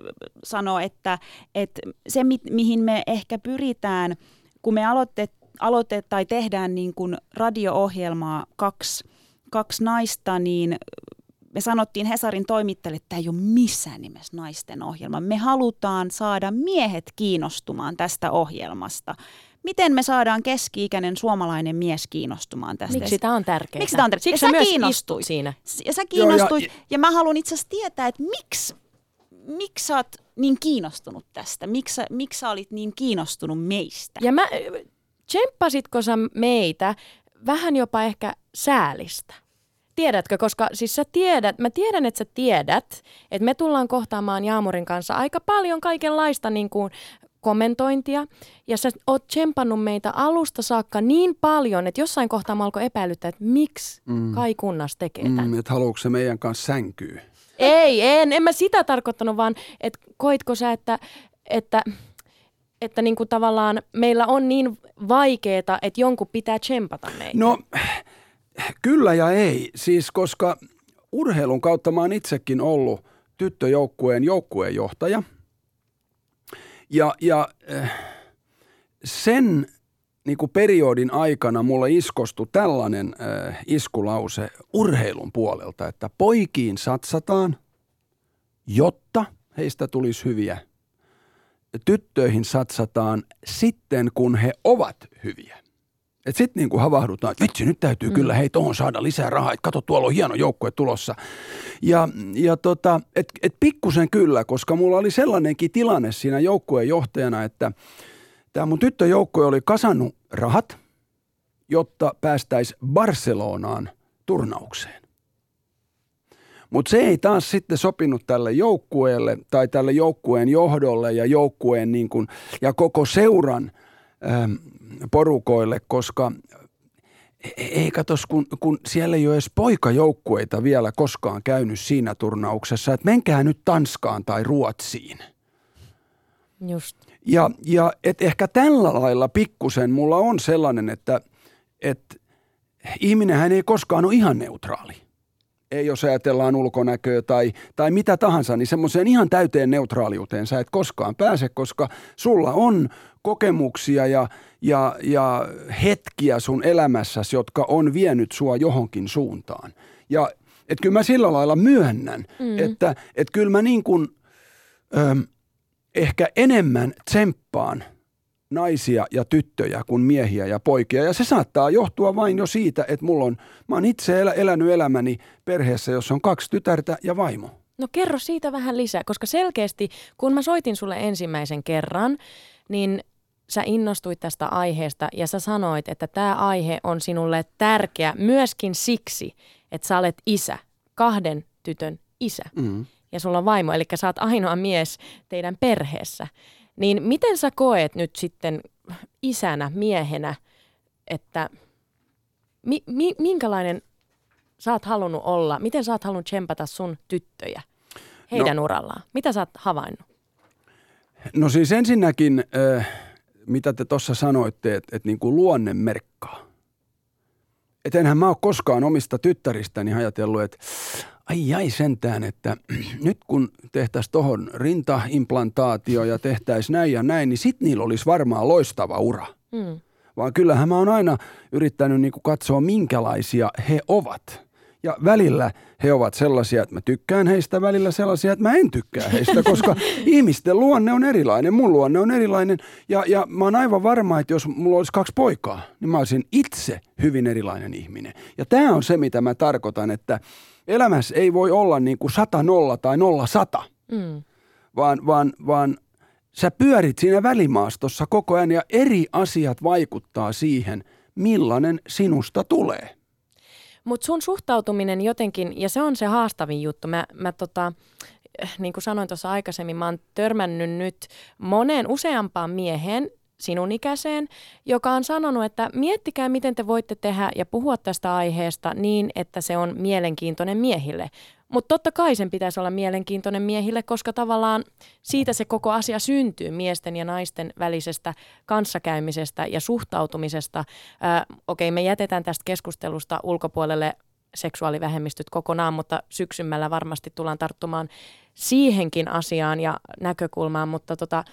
[0.01, 0.11] ö,
[0.43, 1.19] sanoa, että,
[1.55, 4.15] että se mi, mihin me ehkä pyritään,
[4.61, 9.03] kun me aloitet, aloitet tai tehdään niin kuin radio-ohjelmaa kaksi,
[9.51, 10.75] kaksi naista, niin
[11.53, 15.19] me sanottiin Hesarin toimittajille, että tämä ei ole missään nimessä naisten ohjelma.
[15.19, 19.15] Me halutaan saada miehet kiinnostumaan tästä ohjelmasta.
[19.63, 22.99] Miten me saadaan keski-ikäinen suomalainen mies kiinnostumaan tästä?
[22.99, 23.79] Miksi tämä on tärkeää?
[23.81, 24.23] Miksi tää on tärkeää?
[24.23, 25.25] Siksi Ja sä sä myös kiinnostuit.
[25.25, 25.53] siinä.
[25.85, 28.75] Ja sä Joo, ja- kiinnostuit, ja, ja mä haluan itse asiassa tietää, että miksi,
[29.47, 31.67] miksi sä oot niin kiinnostunut tästä?
[31.67, 34.19] Miksi, sä- miksi sä olit niin kiinnostunut meistä?
[34.23, 34.47] Ja mä,
[35.25, 36.95] tsemppasitko sä meitä
[37.45, 39.33] vähän jopa ehkä säälistä?
[39.95, 43.01] Tiedätkö, koska siis sä tiedät, mä tiedän, että sä tiedät,
[43.31, 46.91] että me tullaan kohtaamaan Jaamurin kanssa aika paljon kaikenlaista niin kuin
[47.41, 48.25] kommentointia.
[48.67, 53.29] Ja sä oot tsempannut meitä alusta saakka niin paljon, että jossain kohtaa mä alkoi epäilyttää,
[53.29, 54.33] että miksi mm.
[54.33, 55.47] Kai Kunnas tekee tämän.
[55.47, 57.19] Mm, että haluatko se meidän kanssa sänkyy?
[57.59, 60.99] Ei, en, en mä sitä tarkoittanut, vaan että koitko sä, että,
[61.49, 61.81] että,
[62.81, 64.77] että niin kuin tavallaan meillä on niin
[65.07, 67.37] vaikeeta, että jonkun pitää tsempata meitä.
[67.37, 67.57] No,
[68.81, 69.69] kyllä ja ei.
[69.75, 70.57] Siis koska
[71.11, 73.05] urheilun kautta mä oon itsekin ollut
[73.37, 75.23] tyttöjoukkueen joukkueenjohtaja.
[76.89, 77.91] Ja, ja äh,
[79.03, 79.67] sen
[80.25, 87.57] niin kuin periodin aikana mulle iskostui tällainen äh, iskulause urheilun puolelta, että poikiin satsataan,
[88.67, 89.25] jotta
[89.57, 90.57] heistä tulisi hyviä.
[91.85, 95.57] Tyttöihin satsataan sitten, kun he ovat hyviä.
[96.25, 98.15] Et sitten niinku havahdutaan, että vitsi, nyt täytyy mm.
[98.15, 101.15] kyllä hei tohon saada lisää rahaa, että kato tuolla on hieno joukkue tulossa.
[101.81, 107.43] Ja, ja tota, et, et pikkusen kyllä, koska mulla oli sellainenkin tilanne siinä joukkueen johtajana,
[107.43, 107.71] että
[108.53, 110.77] tämä mun tyttöjoukkue oli kasannut rahat,
[111.69, 113.89] jotta päästäisiin Barcelonaan
[114.25, 115.01] turnaukseen.
[116.69, 122.09] Mutta se ei taas sitten sopinut tälle joukkueelle tai tälle joukkueen johdolle ja joukkueen niin
[122.09, 122.27] kun,
[122.61, 123.71] ja koko seuran
[125.11, 126.31] porukoille, koska
[127.57, 133.05] ei katos, kun, kun siellä ei ole edes poikajoukkueita vielä koskaan käynyt siinä turnauksessa, että
[133.05, 135.17] menkää nyt Tanskaan tai Ruotsiin.
[136.67, 136.97] Just.
[137.25, 141.21] Ja, ja et ehkä tällä lailla pikkusen mulla on sellainen, että,
[141.81, 142.15] että
[142.99, 144.93] ihminenhän ei koskaan ole ihan neutraali.
[145.71, 150.69] Ei jos ajatellaan ulkonäköä tai, tai mitä tahansa, niin semmoiseen ihan täyteen neutraaliuteen sä et
[150.69, 152.89] koskaan pääse, koska sulla on
[153.21, 154.27] kokemuksia ja,
[154.61, 155.47] ja, ja
[155.83, 159.73] hetkiä sun elämässäsi, jotka on vienyt sua johonkin suuntaan.
[160.09, 160.29] Ja
[160.69, 162.59] et kyllä mä sillä lailla myönnän, mm.
[162.59, 164.07] että et kyllä mä niin kuin,
[164.97, 165.23] öm,
[165.95, 167.83] ehkä enemmän tsemppaan
[168.49, 171.03] naisia ja tyttöjä kuin miehiä ja poikia.
[171.03, 174.69] Ja se saattaa johtua vain jo siitä, että mulla on, mä oon itse elä, elänyt
[174.69, 177.49] elämäni perheessä, jossa on kaksi tytärtä ja vaimo.
[177.77, 182.17] No kerro siitä vähän lisää, koska selkeästi kun mä soitin sulle ensimmäisen kerran,
[182.69, 183.03] niin
[183.49, 189.35] sä innostuit tästä aiheesta ja sä sanoit, että tämä aihe on sinulle tärkeä myöskin siksi,
[189.71, 190.57] että sä olet isä,
[190.95, 192.43] kahden tytön isä.
[192.55, 192.85] Mm.
[193.11, 194.97] Ja sulla on vaimo, eli sä oot ainoa mies
[195.29, 196.27] teidän perheessä.
[196.75, 198.61] Niin miten sä koet nyt sitten
[199.21, 200.35] isänä, miehenä,
[201.07, 201.49] että
[202.65, 203.81] mi, mi, minkälainen
[204.59, 207.61] sä oot halunnut olla, miten sä oot halunnut tsempata sun tyttöjä
[208.31, 209.03] heidän no, urallaan?
[209.13, 210.09] Mitä sä oot havainnut?
[211.35, 212.43] No siis ensinnäkin,
[212.77, 212.87] äh,
[213.47, 216.45] mitä te tuossa sanoitte, että et niinku luonne merkkaa.
[217.85, 220.57] Et enhän mä ole koskaan omista tyttäristäni ajatellut, että
[221.29, 222.57] ai ai sentään, että
[223.03, 228.47] nyt kun tehtäisiin tuohon rintaimplantaatio ja tehtäisiin näin ja näin, niin sit niillä olisi varmaan
[228.47, 229.25] loistava ura.
[229.51, 229.79] Mm.
[230.17, 231.17] Vaan kyllähän mä oon aina
[231.51, 234.48] yrittänyt niinku katsoa, minkälaisia he ovat.
[234.83, 235.51] Ja välillä
[235.83, 239.75] he ovat sellaisia, että mä tykkään heistä, välillä sellaisia, että mä en tykkää heistä, koska
[240.05, 242.57] ihmisten luonne on erilainen, mun luonne on erilainen.
[242.89, 246.23] Ja, ja mä oon aivan varma, että jos mulla olisi kaksi poikaa, niin mä olisin
[246.31, 248.13] itse hyvin erilainen ihminen.
[248.37, 250.19] Ja tämä on se, mitä mä tarkoitan, että
[250.67, 254.23] elämässä ei voi olla niin kuin sata nolla tai nolla sata, Mm.
[254.75, 255.77] vaan, vaan, vaan
[256.31, 260.83] sä pyörit siinä välimaastossa koko ajan ja eri asiat vaikuttaa siihen,
[261.15, 262.98] millainen sinusta tulee.
[263.89, 266.87] Mutta sun suhtautuminen jotenkin, ja se on se haastavin juttu.
[266.87, 267.73] Mä, mä tota,
[268.59, 273.09] niin kuin sanoin tuossa aikaisemmin, mä oon törmännyt nyt moneen useampaan mieheen,
[273.39, 274.27] sinun ikäiseen,
[274.65, 279.41] joka on sanonut, että miettikää, miten te voitte tehdä ja puhua tästä aiheesta niin, että
[279.41, 281.09] se on mielenkiintoinen miehille.
[281.53, 284.63] Mutta totta kai sen pitäisi olla mielenkiintoinen miehille, koska tavallaan
[285.01, 288.13] siitä se koko asia syntyy miesten ja naisten välisestä
[288.45, 290.63] kanssakäymisestä ja suhtautumisesta.
[291.47, 293.93] Okei, me jätetään tästä keskustelusta ulkopuolelle
[294.35, 297.89] seksuaalivähemmistöt kokonaan, mutta syksymällä varmasti tullaan tarttumaan
[298.33, 301.23] siihenkin asiaan ja näkökulmaan, mutta tota,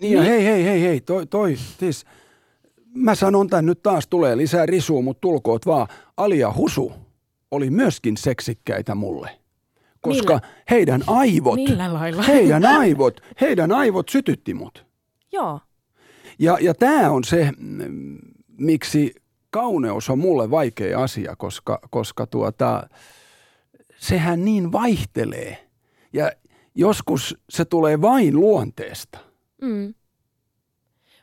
[0.00, 2.04] Niin ja hei, hei, hei, hei, toi, toi, siis
[2.94, 5.88] mä sanon tän nyt taas tulee lisää risua, mutta tulkoot vaan.
[6.16, 6.92] Alia Husu
[7.52, 9.38] oli myöskin seksikkäitä mulle.
[10.00, 10.48] Koska Millä?
[10.70, 12.22] heidän aivot, millä lailla?
[12.22, 14.86] heidän aivot, heidän aivot sytytti mut.
[15.32, 15.60] Joo.
[16.38, 18.18] Ja, ja tämä on se, mm,
[18.58, 19.14] miksi
[19.50, 22.88] kauneus on mulle vaikea asia, koska, koska tuota,
[23.96, 25.68] sehän niin vaihtelee.
[26.12, 26.32] Ja
[26.74, 29.18] joskus se tulee vain luonteesta.
[29.60, 29.94] Mm.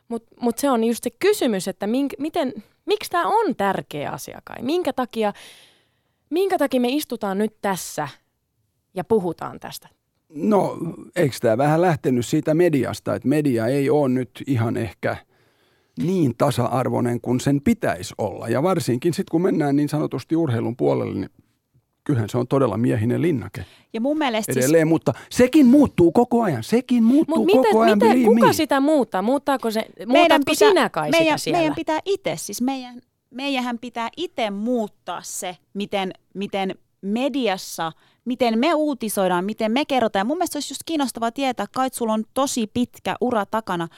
[0.08, 2.52] Mutta mut se on just se kysymys, että mink, miten,
[2.86, 4.62] miksi tämä on tärkeä asia kai?
[4.62, 5.32] Minkä takia,
[6.30, 8.08] minkä takia me istutaan nyt tässä
[8.94, 9.88] ja puhutaan tästä?
[10.28, 10.78] No,
[11.16, 15.16] eikö tämä vähän lähtenyt siitä mediasta, että media ei ole nyt ihan ehkä
[15.98, 18.48] niin tasa-arvoinen kuin sen pitäisi olla.
[18.48, 21.30] Ja varsinkin sitten, kun mennään niin sanotusti urheilun puolelle, niin
[22.04, 26.42] kyllähän se on todella miehinen linnake Ja mun mielestä siis, edelleen, mutta sekin muuttuu koko
[26.42, 26.62] ajan.
[26.62, 28.52] Sekin muuttuu Mutta miten, koko ajan, miten, kuka me.
[28.52, 29.22] sitä muuttaa?
[29.22, 31.58] Muuttaako se, muutatko sinä kai meidän, sitä siellä?
[31.58, 33.00] meidän pitää itse, siis meidän,
[33.30, 37.92] meidän pitää itse muuttaa se, miten, miten mediassa,
[38.24, 40.20] miten me uutisoidaan, miten me kerrotaan.
[40.20, 43.88] Ja mun mielestä olisi just kiinnostavaa tietää, kai sulla on tosi pitkä ura takana.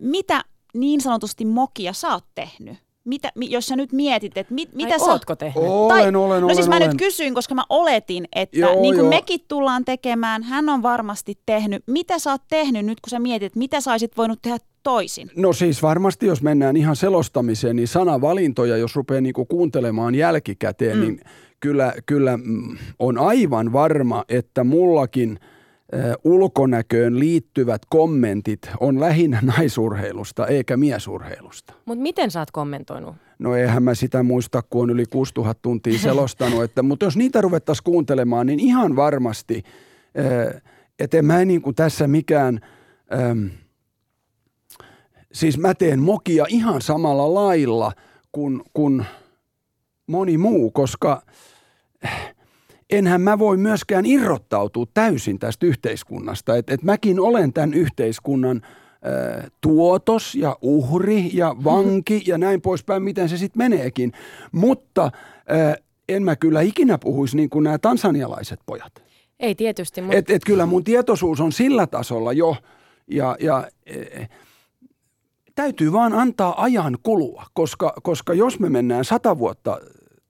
[0.00, 0.44] Mitä
[0.74, 2.76] niin sanotusti mokia sä oot tehnyt?
[3.04, 5.56] Mitä, mi- jos sä nyt mietit, että mit, mitä Ai, sä ootko tehnyt?
[5.64, 6.88] Olen, olen, No olen, siis mä olen.
[6.88, 9.08] nyt kysyin, koska mä oletin, että Joo, niin kuin joo.
[9.08, 11.82] mekin tullaan tekemään, hän on varmasti tehnyt.
[11.86, 15.30] Mitä sä oot tehnyt nyt, kun sä mietit, että mitä sä olisit voinut tehdä toisin?
[15.36, 21.02] No siis varmasti, jos mennään ihan selostamiseen, niin sanavalintoja, jos rupeaa niinku kuuntelemaan jälkikäteen, mm.
[21.02, 21.20] niin
[21.60, 25.38] kyllä, kyllä mm, on aivan varma, että mullakin
[26.24, 31.74] ulkonäköön liittyvät kommentit on lähinnä naisurheilusta eikä miesurheilusta.
[31.84, 33.16] Mutta miten sä oot kommentoinut?
[33.38, 37.40] No eihän mä sitä muista, kun on yli 6000 tuntia selostanut, että, mutta jos niitä
[37.40, 39.62] ruvettaisiin kuuntelemaan, niin ihan varmasti,
[40.98, 42.60] että en mä niin kuin tässä mikään,
[43.14, 43.46] ähm,
[45.36, 47.92] siis mä teen mokia ihan samalla lailla
[48.32, 49.04] kuin, kuin
[50.06, 51.22] moni muu, koska
[52.90, 56.56] enhän mä voi myöskään irrottautua täysin tästä yhteiskunnasta.
[56.56, 63.02] Et, et mäkin olen tämän yhteiskunnan äh, tuotos ja uhri ja vanki ja näin poispäin,
[63.02, 64.12] miten se sitten meneekin.
[64.52, 65.74] Mutta äh,
[66.08, 68.92] en mä kyllä ikinä puhuisi niin kuin nämä tansanialaiset pojat.
[69.40, 72.56] Ei tietysti, mutta Et, et kyllä mun tietoisuus on sillä tasolla jo
[73.10, 74.28] ja, ja eh,
[75.56, 79.78] täytyy vaan antaa ajan kulua, koska, koska jos me mennään sata vuotta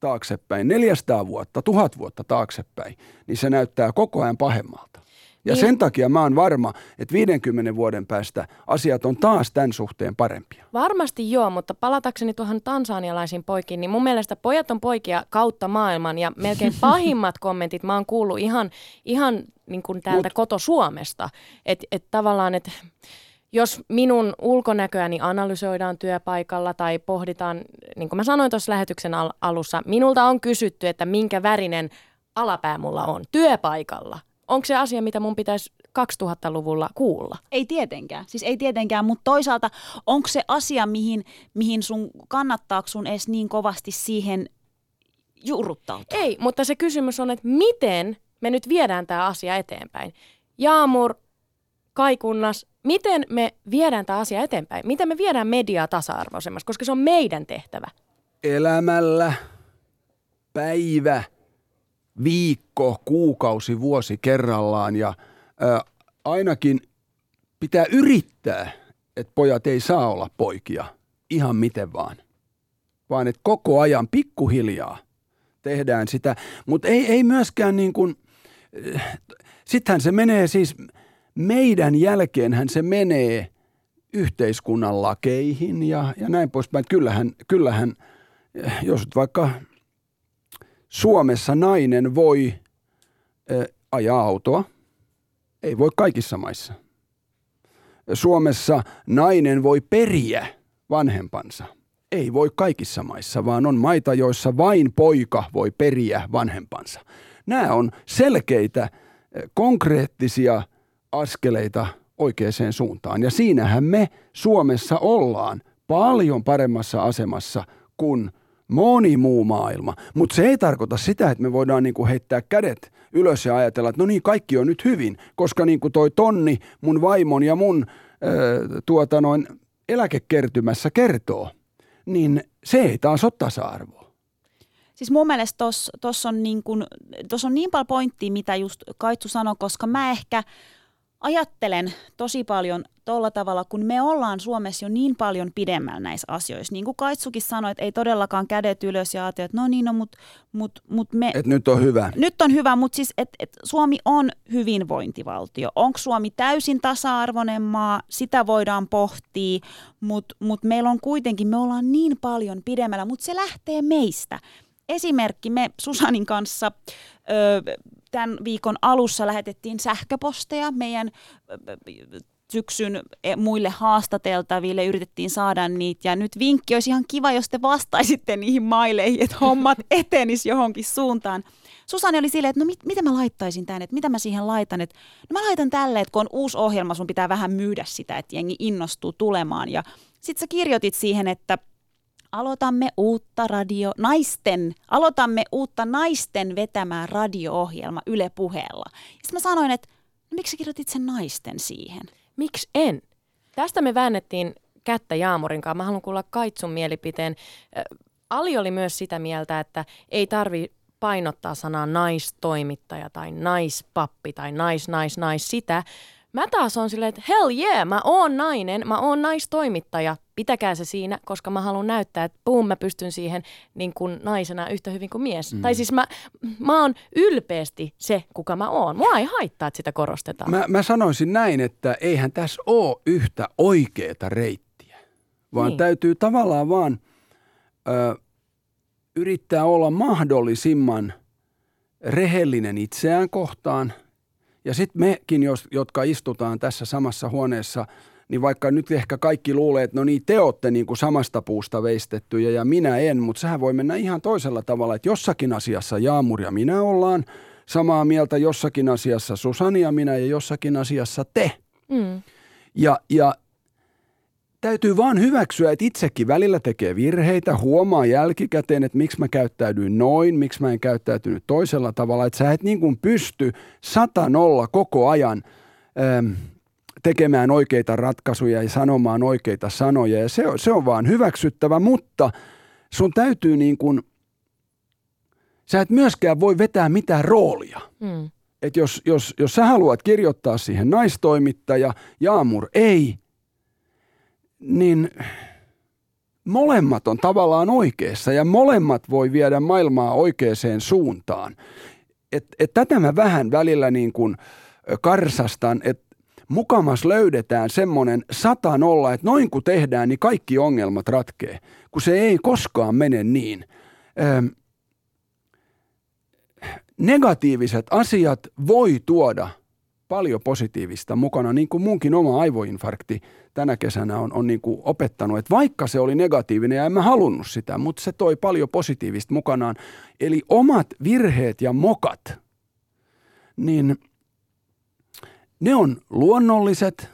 [0.01, 2.97] taaksepäin, 400 vuotta, tuhat vuotta taaksepäin,
[3.27, 5.01] niin se näyttää koko ajan pahemmalta.
[5.45, 5.61] Ja Niin.
[5.61, 10.64] sen takia mä oon varma, että 50 vuoden päästä asiat on taas tämän suhteen parempia.
[10.72, 16.18] Varmasti joo, mutta palatakseni tuohon tansanialaisiin poikiin, niin mun mielestä pojat on poikia kautta maailman
[16.18, 18.70] ja melkein pahimmat kommentit mä oon kuullut ihan,
[19.05, 21.29] ihan niin kuin täältä Mut- koto Suomesta.
[21.66, 22.70] Että et tavallaan, että
[23.53, 27.61] jos minun ulkonäköäni analysoidaan työpaikalla tai pohditaan,
[27.97, 31.90] niin kuin mä sanoin tuossa lähetyksen al- alussa, minulta on kysytty, että minkä värinen
[32.36, 34.18] alapää mulla on työpaikalla.
[34.49, 37.38] Onko se asia, mitä mun pitäisi 2000-luvulla kuulla?
[37.53, 39.70] Ei tietenkään, siis ei tietenkään, mutta toisaalta
[40.07, 41.24] onko se asia, mihin,
[41.55, 44.51] mihin sun kannattaako sun edes niin kovasti siihen
[45.44, 46.18] juurruttautua?
[46.18, 50.14] Ei, mutta se kysymys on, että miten me nyt viedään tämä asia eteenpäin.
[50.59, 51.14] Jaamur,
[51.97, 54.87] Kaikunnas, miten me viedään tämä asia eteenpäin?
[54.87, 57.87] Miten me viedään mediaa tasa-arvoisemmaksi, koska se on meidän tehtävä.
[58.45, 59.32] Elämällä
[60.53, 61.22] päivä,
[62.24, 65.14] viikko, kuukausi, vuosi kerrallaan ja
[65.61, 65.80] ää,
[66.24, 66.80] ainakin
[67.61, 68.70] pitää yrittää,
[69.16, 70.84] että pojat ei saa olla poikia
[71.30, 72.16] ihan miten vaan,
[73.11, 74.99] vaan että koko ajan pikkuhiljaa
[75.62, 78.16] tehdään sitä, mutta ei, ei myöskään niin kuin,
[79.64, 80.74] sittenhän se menee siis,
[81.37, 83.49] meidän jälkeenhän se menee
[84.12, 86.84] yhteiskunnan lakeihin ja, ja näin poispäin.
[86.91, 87.95] Kyllähän, kyllähän,
[88.82, 89.51] jos vaikka
[90.89, 92.55] Suomessa nainen voi
[93.51, 94.64] ä, ajaa autoa,
[95.62, 96.72] ei voi kaikissa maissa.
[98.12, 100.47] Suomessa nainen voi periä
[100.91, 101.64] vanhempansa.
[102.12, 107.01] Ei voi kaikissa maissa, vaan on maita, joissa vain poika voi periä vanhempansa.
[107.47, 108.89] Nämä on selkeitä,
[109.55, 110.62] konkreettisia
[111.18, 111.86] askeleita
[112.18, 113.22] oikeaan suuntaan.
[113.22, 117.64] Ja siinähän me Suomessa ollaan paljon paremmassa asemassa
[117.96, 118.30] kuin
[118.68, 119.94] moni muu maailma.
[120.14, 124.02] Mutta se ei tarkoita sitä, että me voidaan niinku heittää kädet ylös ja ajatella, että
[124.02, 127.86] no niin, kaikki on nyt hyvin, koska niin kuin toi tonni mun vaimon ja mun
[128.24, 129.46] ö, tuota noin
[129.88, 131.50] eläkekertymässä kertoo,
[132.06, 134.06] niin se ei taas ole tasa-arvoa.
[134.94, 135.64] Siis mun mielestä
[136.00, 136.62] tuossa on, niin
[137.44, 140.42] on niin paljon pointtia, mitä just Kaitsu sanoi, koska mä ehkä
[141.27, 146.72] ajattelen tosi paljon tuolla tavalla, kun me ollaan Suomessa jo niin paljon pidemmällä näissä asioissa.
[146.72, 149.93] Niin kuin Kaitsukin sanoi, että ei todellakaan kädet ylös ja ajatella, että no niin, no,
[149.93, 150.18] mutta
[150.53, 151.31] mut, mut me...
[151.35, 152.12] Et nyt on hyvä.
[152.16, 155.68] Nyt on hyvä, mutta siis, että et Suomi on hyvinvointivaltio.
[155.77, 158.01] Onko Suomi täysin tasa-arvoinen maa?
[158.09, 159.59] Sitä voidaan pohtia,
[160.01, 164.41] mutta mut meillä on kuitenkin, me ollaan niin paljon pidemmällä, mutta se lähtee meistä.
[164.89, 166.72] Esimerkki, me Susanin kanssa...
[167.31, 167.61] Öö,
[168.11, 171.11] tämän viikon alussa lähetettiin sähköposteja meidän
[172.52, 176.09] syksyn e, muille haastateltaville, yritettiin saada niitä.
[176.09, 180.84] Ja nyt vinkki olisi ihan kiva, jos te vastaisitte niihin maileihin, että hommat etenis johonkin
[180.84, 181.44] suuntaan.
[181.86, 184.80] Susani oli silleen, että no mit, mitä mä laittaisin tänne, että mitä mä siihen laitan.
[184.80, 184.98] Että,
[185.30, 188.36] no mä laitan tälle, että kun on uusi ohjelma, sun pitää vähän myydä sitä, että
[188.36, 189.68] jengi innostuu tulemaan.
[189.68, 189.82] Ja
[190.20, 191.59] sit sä kirjoitit siihen, että
[192.39, 198.84] aloitamme uutta radio, naisten, aloitamme uutta naisten vetämää radio-ohjelma Yle Puheella.
[199.11, 199.89] Sitten mä sanoin, että
[200.30, 202.03] no miksi kirjoitit sen naisten siihen?
[202.37, 203.03] Miksi en?
[203.55, 205.74] Tästä me väännettiin kättä Jaamurin kanssa.
[205.74, 207.37] Mä haluan kuulla Kaitsun mielipiteen.
[208.30, 214.89] Ali oli myös sitä mieltä, että ei tarvi painottaa sanaa naistoimittaja tai naispappi tai nais,
[214.89, 215.82] nais, nais sitä,
[216.37, 220.84] Mä taas on silleen, että hell yeah, mä oon nainen, mä oon naistoimittaja, pitäkää se
[220.84, 223.43] siinä, koska mä haluan näyttää, että puhun mä pystyn siihen
[223.74, 225.55] niin kuin naisena yhtä hyvin kuin mies.
[225.55, 225.62] Mm.
[225.62, 226.07] Tai siis mä,
[226.59, 228.97] mä oon ylpeästi se, kuka mä oon.
[228.97, 230.51] Mua ei haittaa, että sitä korostetaan.
[230.51, 234.99] Mä, mä sanoisin näin, että eihän tässä ole yhtä oikeeta reittiä,
[235.55, 235.78] vaan niin.
[235.78, 237.01] täytyy tavallaan vaan
[237.89, 238.16] ö,
[239.16, 241.12] yrittää olla mahdollisimman
[242.01, 243.93] rehellinen itseään kohtaan–
[244.66, 247.86] ja sitten mekin, jos, jotka istutaan tässä samassa huoneessa,
[248.28, 251.82] niin vaikka nyt ehkä kaikki luulee, että no niin, te olette niin kuin samasta puusta
[251.82, 256.40] veistettyjä ja minä en, mutta sehän voi mennä ihan toisella tavalla, että jossakin asiassa Jaamur
[256.40, 257.24] ja minä ollaan
[257.66, 261.52] samaa mieltä, jossakin asiassa Susani ja minä ja jossakin asiassa te.
[261.88, 262.22] Mm.
[262.74, 263.34] Ja, ja
[264.66, 270.38] täytyy vaan hyväksyä, että itsekin välillä tekee virheitä, huomaa jälkikäteen, että miksi mä käyttäydyin noin,
[270.38, 275.08] miksi mä en käyttäytynyt toisella tavalla, että sä et niin kuin pysty sata nolla koko
[275.08, 275.42] ajan
[276.00, 276.32] ähm,
[277.02, 282.30] tekemään oikeita ratkaisuja ja sanomaan oikeita sanoja ja se, se on vaan hyväksyttävä, mutta
[282.94, 284.02] sun täytyy niin kuin,
[285.66, 287.80] sä et myöskään voi vetää mitään roolia.
[288.00, 288.30] Mm.
[288.62, 293.14] Et jos, jos, jos sä haluat kirjoittaa siihen naistoimittaja, Jaamur ei–
[294.59, 295.11] niin
[296.44, 301.57] molemmat on tavallaan oikeassa ja molemmat voi viedä maailmaa oikeaan suuntaan.
[302.32, 304.36] Et, et tätä mä vähän välillä niin kuin
[305.00, 306.16] karsastan, että
[306.48, 311.59] mukamas löydetään semmoinen sata nolla, että noin kun tehdään, niin kaikki ongelmat ratkee,
[311.90, 313.64] kun se ei koskaan mene niin.
[314.36, 314.50] Öm,
[316.98, 319.48] negatiiviset asiat voi tuoda
[320.09, 323.20] paljon positiivista mukana, niin kuin munkin oma aivoinfarkti
[323.54, 327.02] tänä kesänä on, on niin kuin opettanut, että vaikka se oli negatiivinen ja en mä
[327.02, 329.76] halunnut sitä, mutta se toi paljon positiivista mukanaan.
[330.20, 332.38] Eli omat virheet ja mokat,
[333.57, 333.96] niin
[335.61, 337.11] ne on luonnolliset,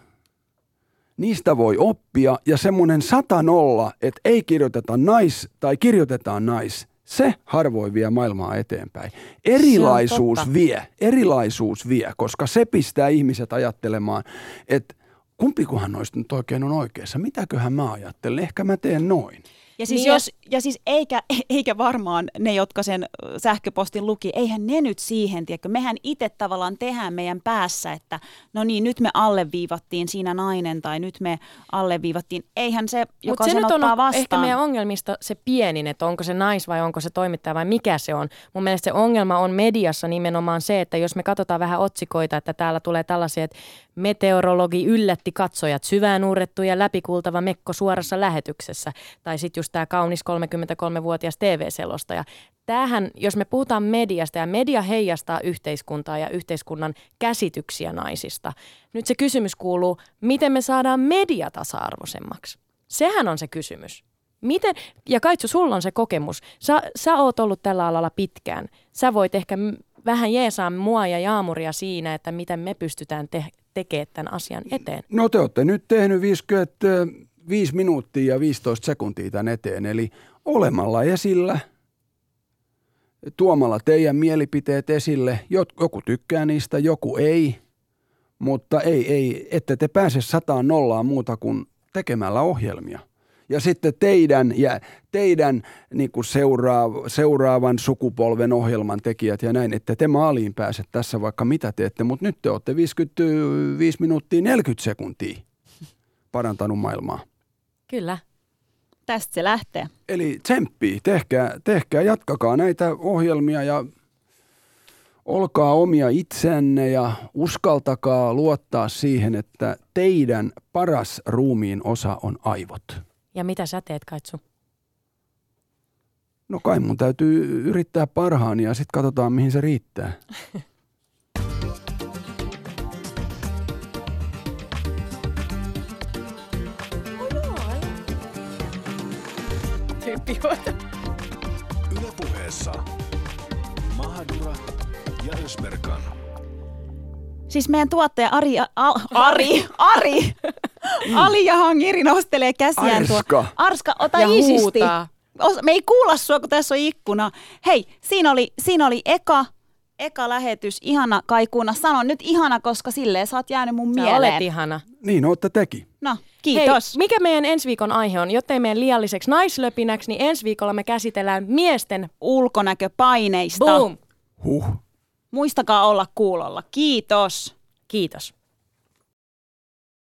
[1.17, 7.35] niistä voi oppia ja semmoinen sata nolla, että ei kirjoiteta nais tai kirjoitetaan nais, se
[7.45, 9.13] harvoin vie maailmaa eteenpäin.
[9.45, 14.25] Erilaisuus vie, erilaisuus vie, koska se pistää ihmiset ajattelemaan,
[14.69, 14.95] että
[15.37, 17.19] kumpikohan noista nyt oikein on oikeassa.
[17.19, 18.45] Mitäköhän mä ajattelen?
[18.45, 19.43] Ehkä mä teen noin.
[19.79, 23.07] Ja siis, niin jos, ja siis eikä, eikä varmaan ne, jotka sen
[23.37, 28.21] sähköpostin luki, eihän ne nyt siihen, tiedätkö, mehän itse tavallaan tehdään meidän päässä, että
[28.53, 31.39] no niin, nyt me alleviivattiin siinä nainen tai nyt me
[31.73, 32.45] alleviivattiin.
[32.57, 34.15] Eihän se, joka se sen nyt on vastaan.
[34.15, 37.99] ehkä meidän ongelmista se pienin, että onko se nais vai onko se toimittaja vai mikä
[37.99, 38.29] se on.
[38.53, 42.55] Mun mielestä se ongelma on mediassa nimenomaan se, että jos me katsotaan vähän otsikoita, että
[42.55, 43.57] täällä tulee tällaisia, että
[43.95, 48.93] meteorologi yllätti katsojat, syvään uurrettu ja läpikultava mekko suorassa lähetyksessä.
[49.23, 52.25] Tai sitten just tämä kaunis 33-vuotias TV-selostaja.
[52.67, 58.53] Tämähän, jos me puhutaan mediasta ja media heijastaa yhteiskuntaa ja yhteiskunnan käsityksiä naisista.
[58.93, 62.59] Nyt se kysymys kuuluu, miten me saadaan media tasa-arvoisemmaksi?
[62.89, 64.05] Sehän on se kysymys.
[64.41, 64.75] Miten,
[65.09, 66.41] ja Kaitsu, sulla on se kokemus.
[66.59, 68.69] Sä, sä oot ollut tällä alalla pitkään.
[68.93, 69.59] Sä voit ehkä
[70.05, 73.45] vähän jeesaa mua ja Jaamuria siinä, että miten me pystytään te-
[73.75, 75.03] tekemään tämän asian eteen.
[75.13, 76.21] No te olette nyt tehnyt
[77.49, 80.11] 55 minuuttia ja 15 sekuntia tämän eteen, eli
[80.45, 81.59] olemalla esillä,
[83.37, 87.59] tuomalla teidän mielipiteet esille, joku tykkää niistä, joku ei,
[88.39, 93.01] mutta ei, ei, ette te pääse sataan nollaan muuta kuin tekemällä ohjelmia.
[93.49, 94.81] Ja sitten teidän, ja
[95.11, 95.63] teidän
[95.95, 101.45] niin kuin seuraava, seuraavan sukupolven ohjelman tekijät ja näin, että te maaliin pääset tässä vaikka
[101.45, 105.39] mitä teette, mutta nyt te olette 55 minuuttia 40 sekuntia
[106.33, 107.32] parantanut maailmaa.
[107.93, 108.19] Kyllä.
[109.07, 109.87] Tästä se lähtee.
[110.09, 113.85] Eli tsemppii, tehkää, tehkää, jatkakaa näitä ohjelmia ja
[115.25, 123.03] olkaa omia itsenne ja uskaltakaa luottaa siihen, että teidän paras ruumiin osa on aivot.
[123.35, 124.41] Ja mitä sä teet, Kaitsu?
[126.49, 130.13] No kai mun täytyy yrittää parhaani ja sitten katsotaan mihin se riittää.
[140.29, 142.73] Yle puheessa
[143.97, 144.53] Mahadura
[145.27, 146.01] ja Ösberkan.
[147.49, 148.67] Siis meidän tuottaja Ari, a,
[149.15, 150.35] Ari, Ari,
[151.15, 153.17] Ali ja Hangiri nostelee käsiään tuo.
[153.17, 153.45] Arska.
[153.57, 154.59] Arska, ota Ja iisisti.
[154.63, 155.09] huutaa.
[155.63, 157.31] Me ei kuulla sua, kun tässä on ikkuna.
[157.67, 159.45] Hei, siinä oli, siinä oli eka,
[160.05, 160.79] eka lähetys.
[160.83, 161.73] Ihana Kaikuuna.
[161.75, 164.33] Sano nyt ihana, koska silleen sä oot jäänyt mun Sä mieleen.
[164.33, 164.81] olet ihana.
[165.07, 165.87] Niin ootte teki.
[166.01, 166.95] No, kiitos.
[166.95, 168.31] Hei, mikä meidän ensi viikon aihe on?
[168.31, 173.65] Jottei meidän liialliseksi naislöpinäksi, niin ensi viikolla me käsitellään miesten Ulkonäköpaineista.
[173.65, 173.97] boom.
[174.45, 174.65] Huh.
[175.31, 176.63] Muistakaa olla kuulolla.
[176.71, 177.57] Kiitos.
[177.89, 178.35] Kiitos.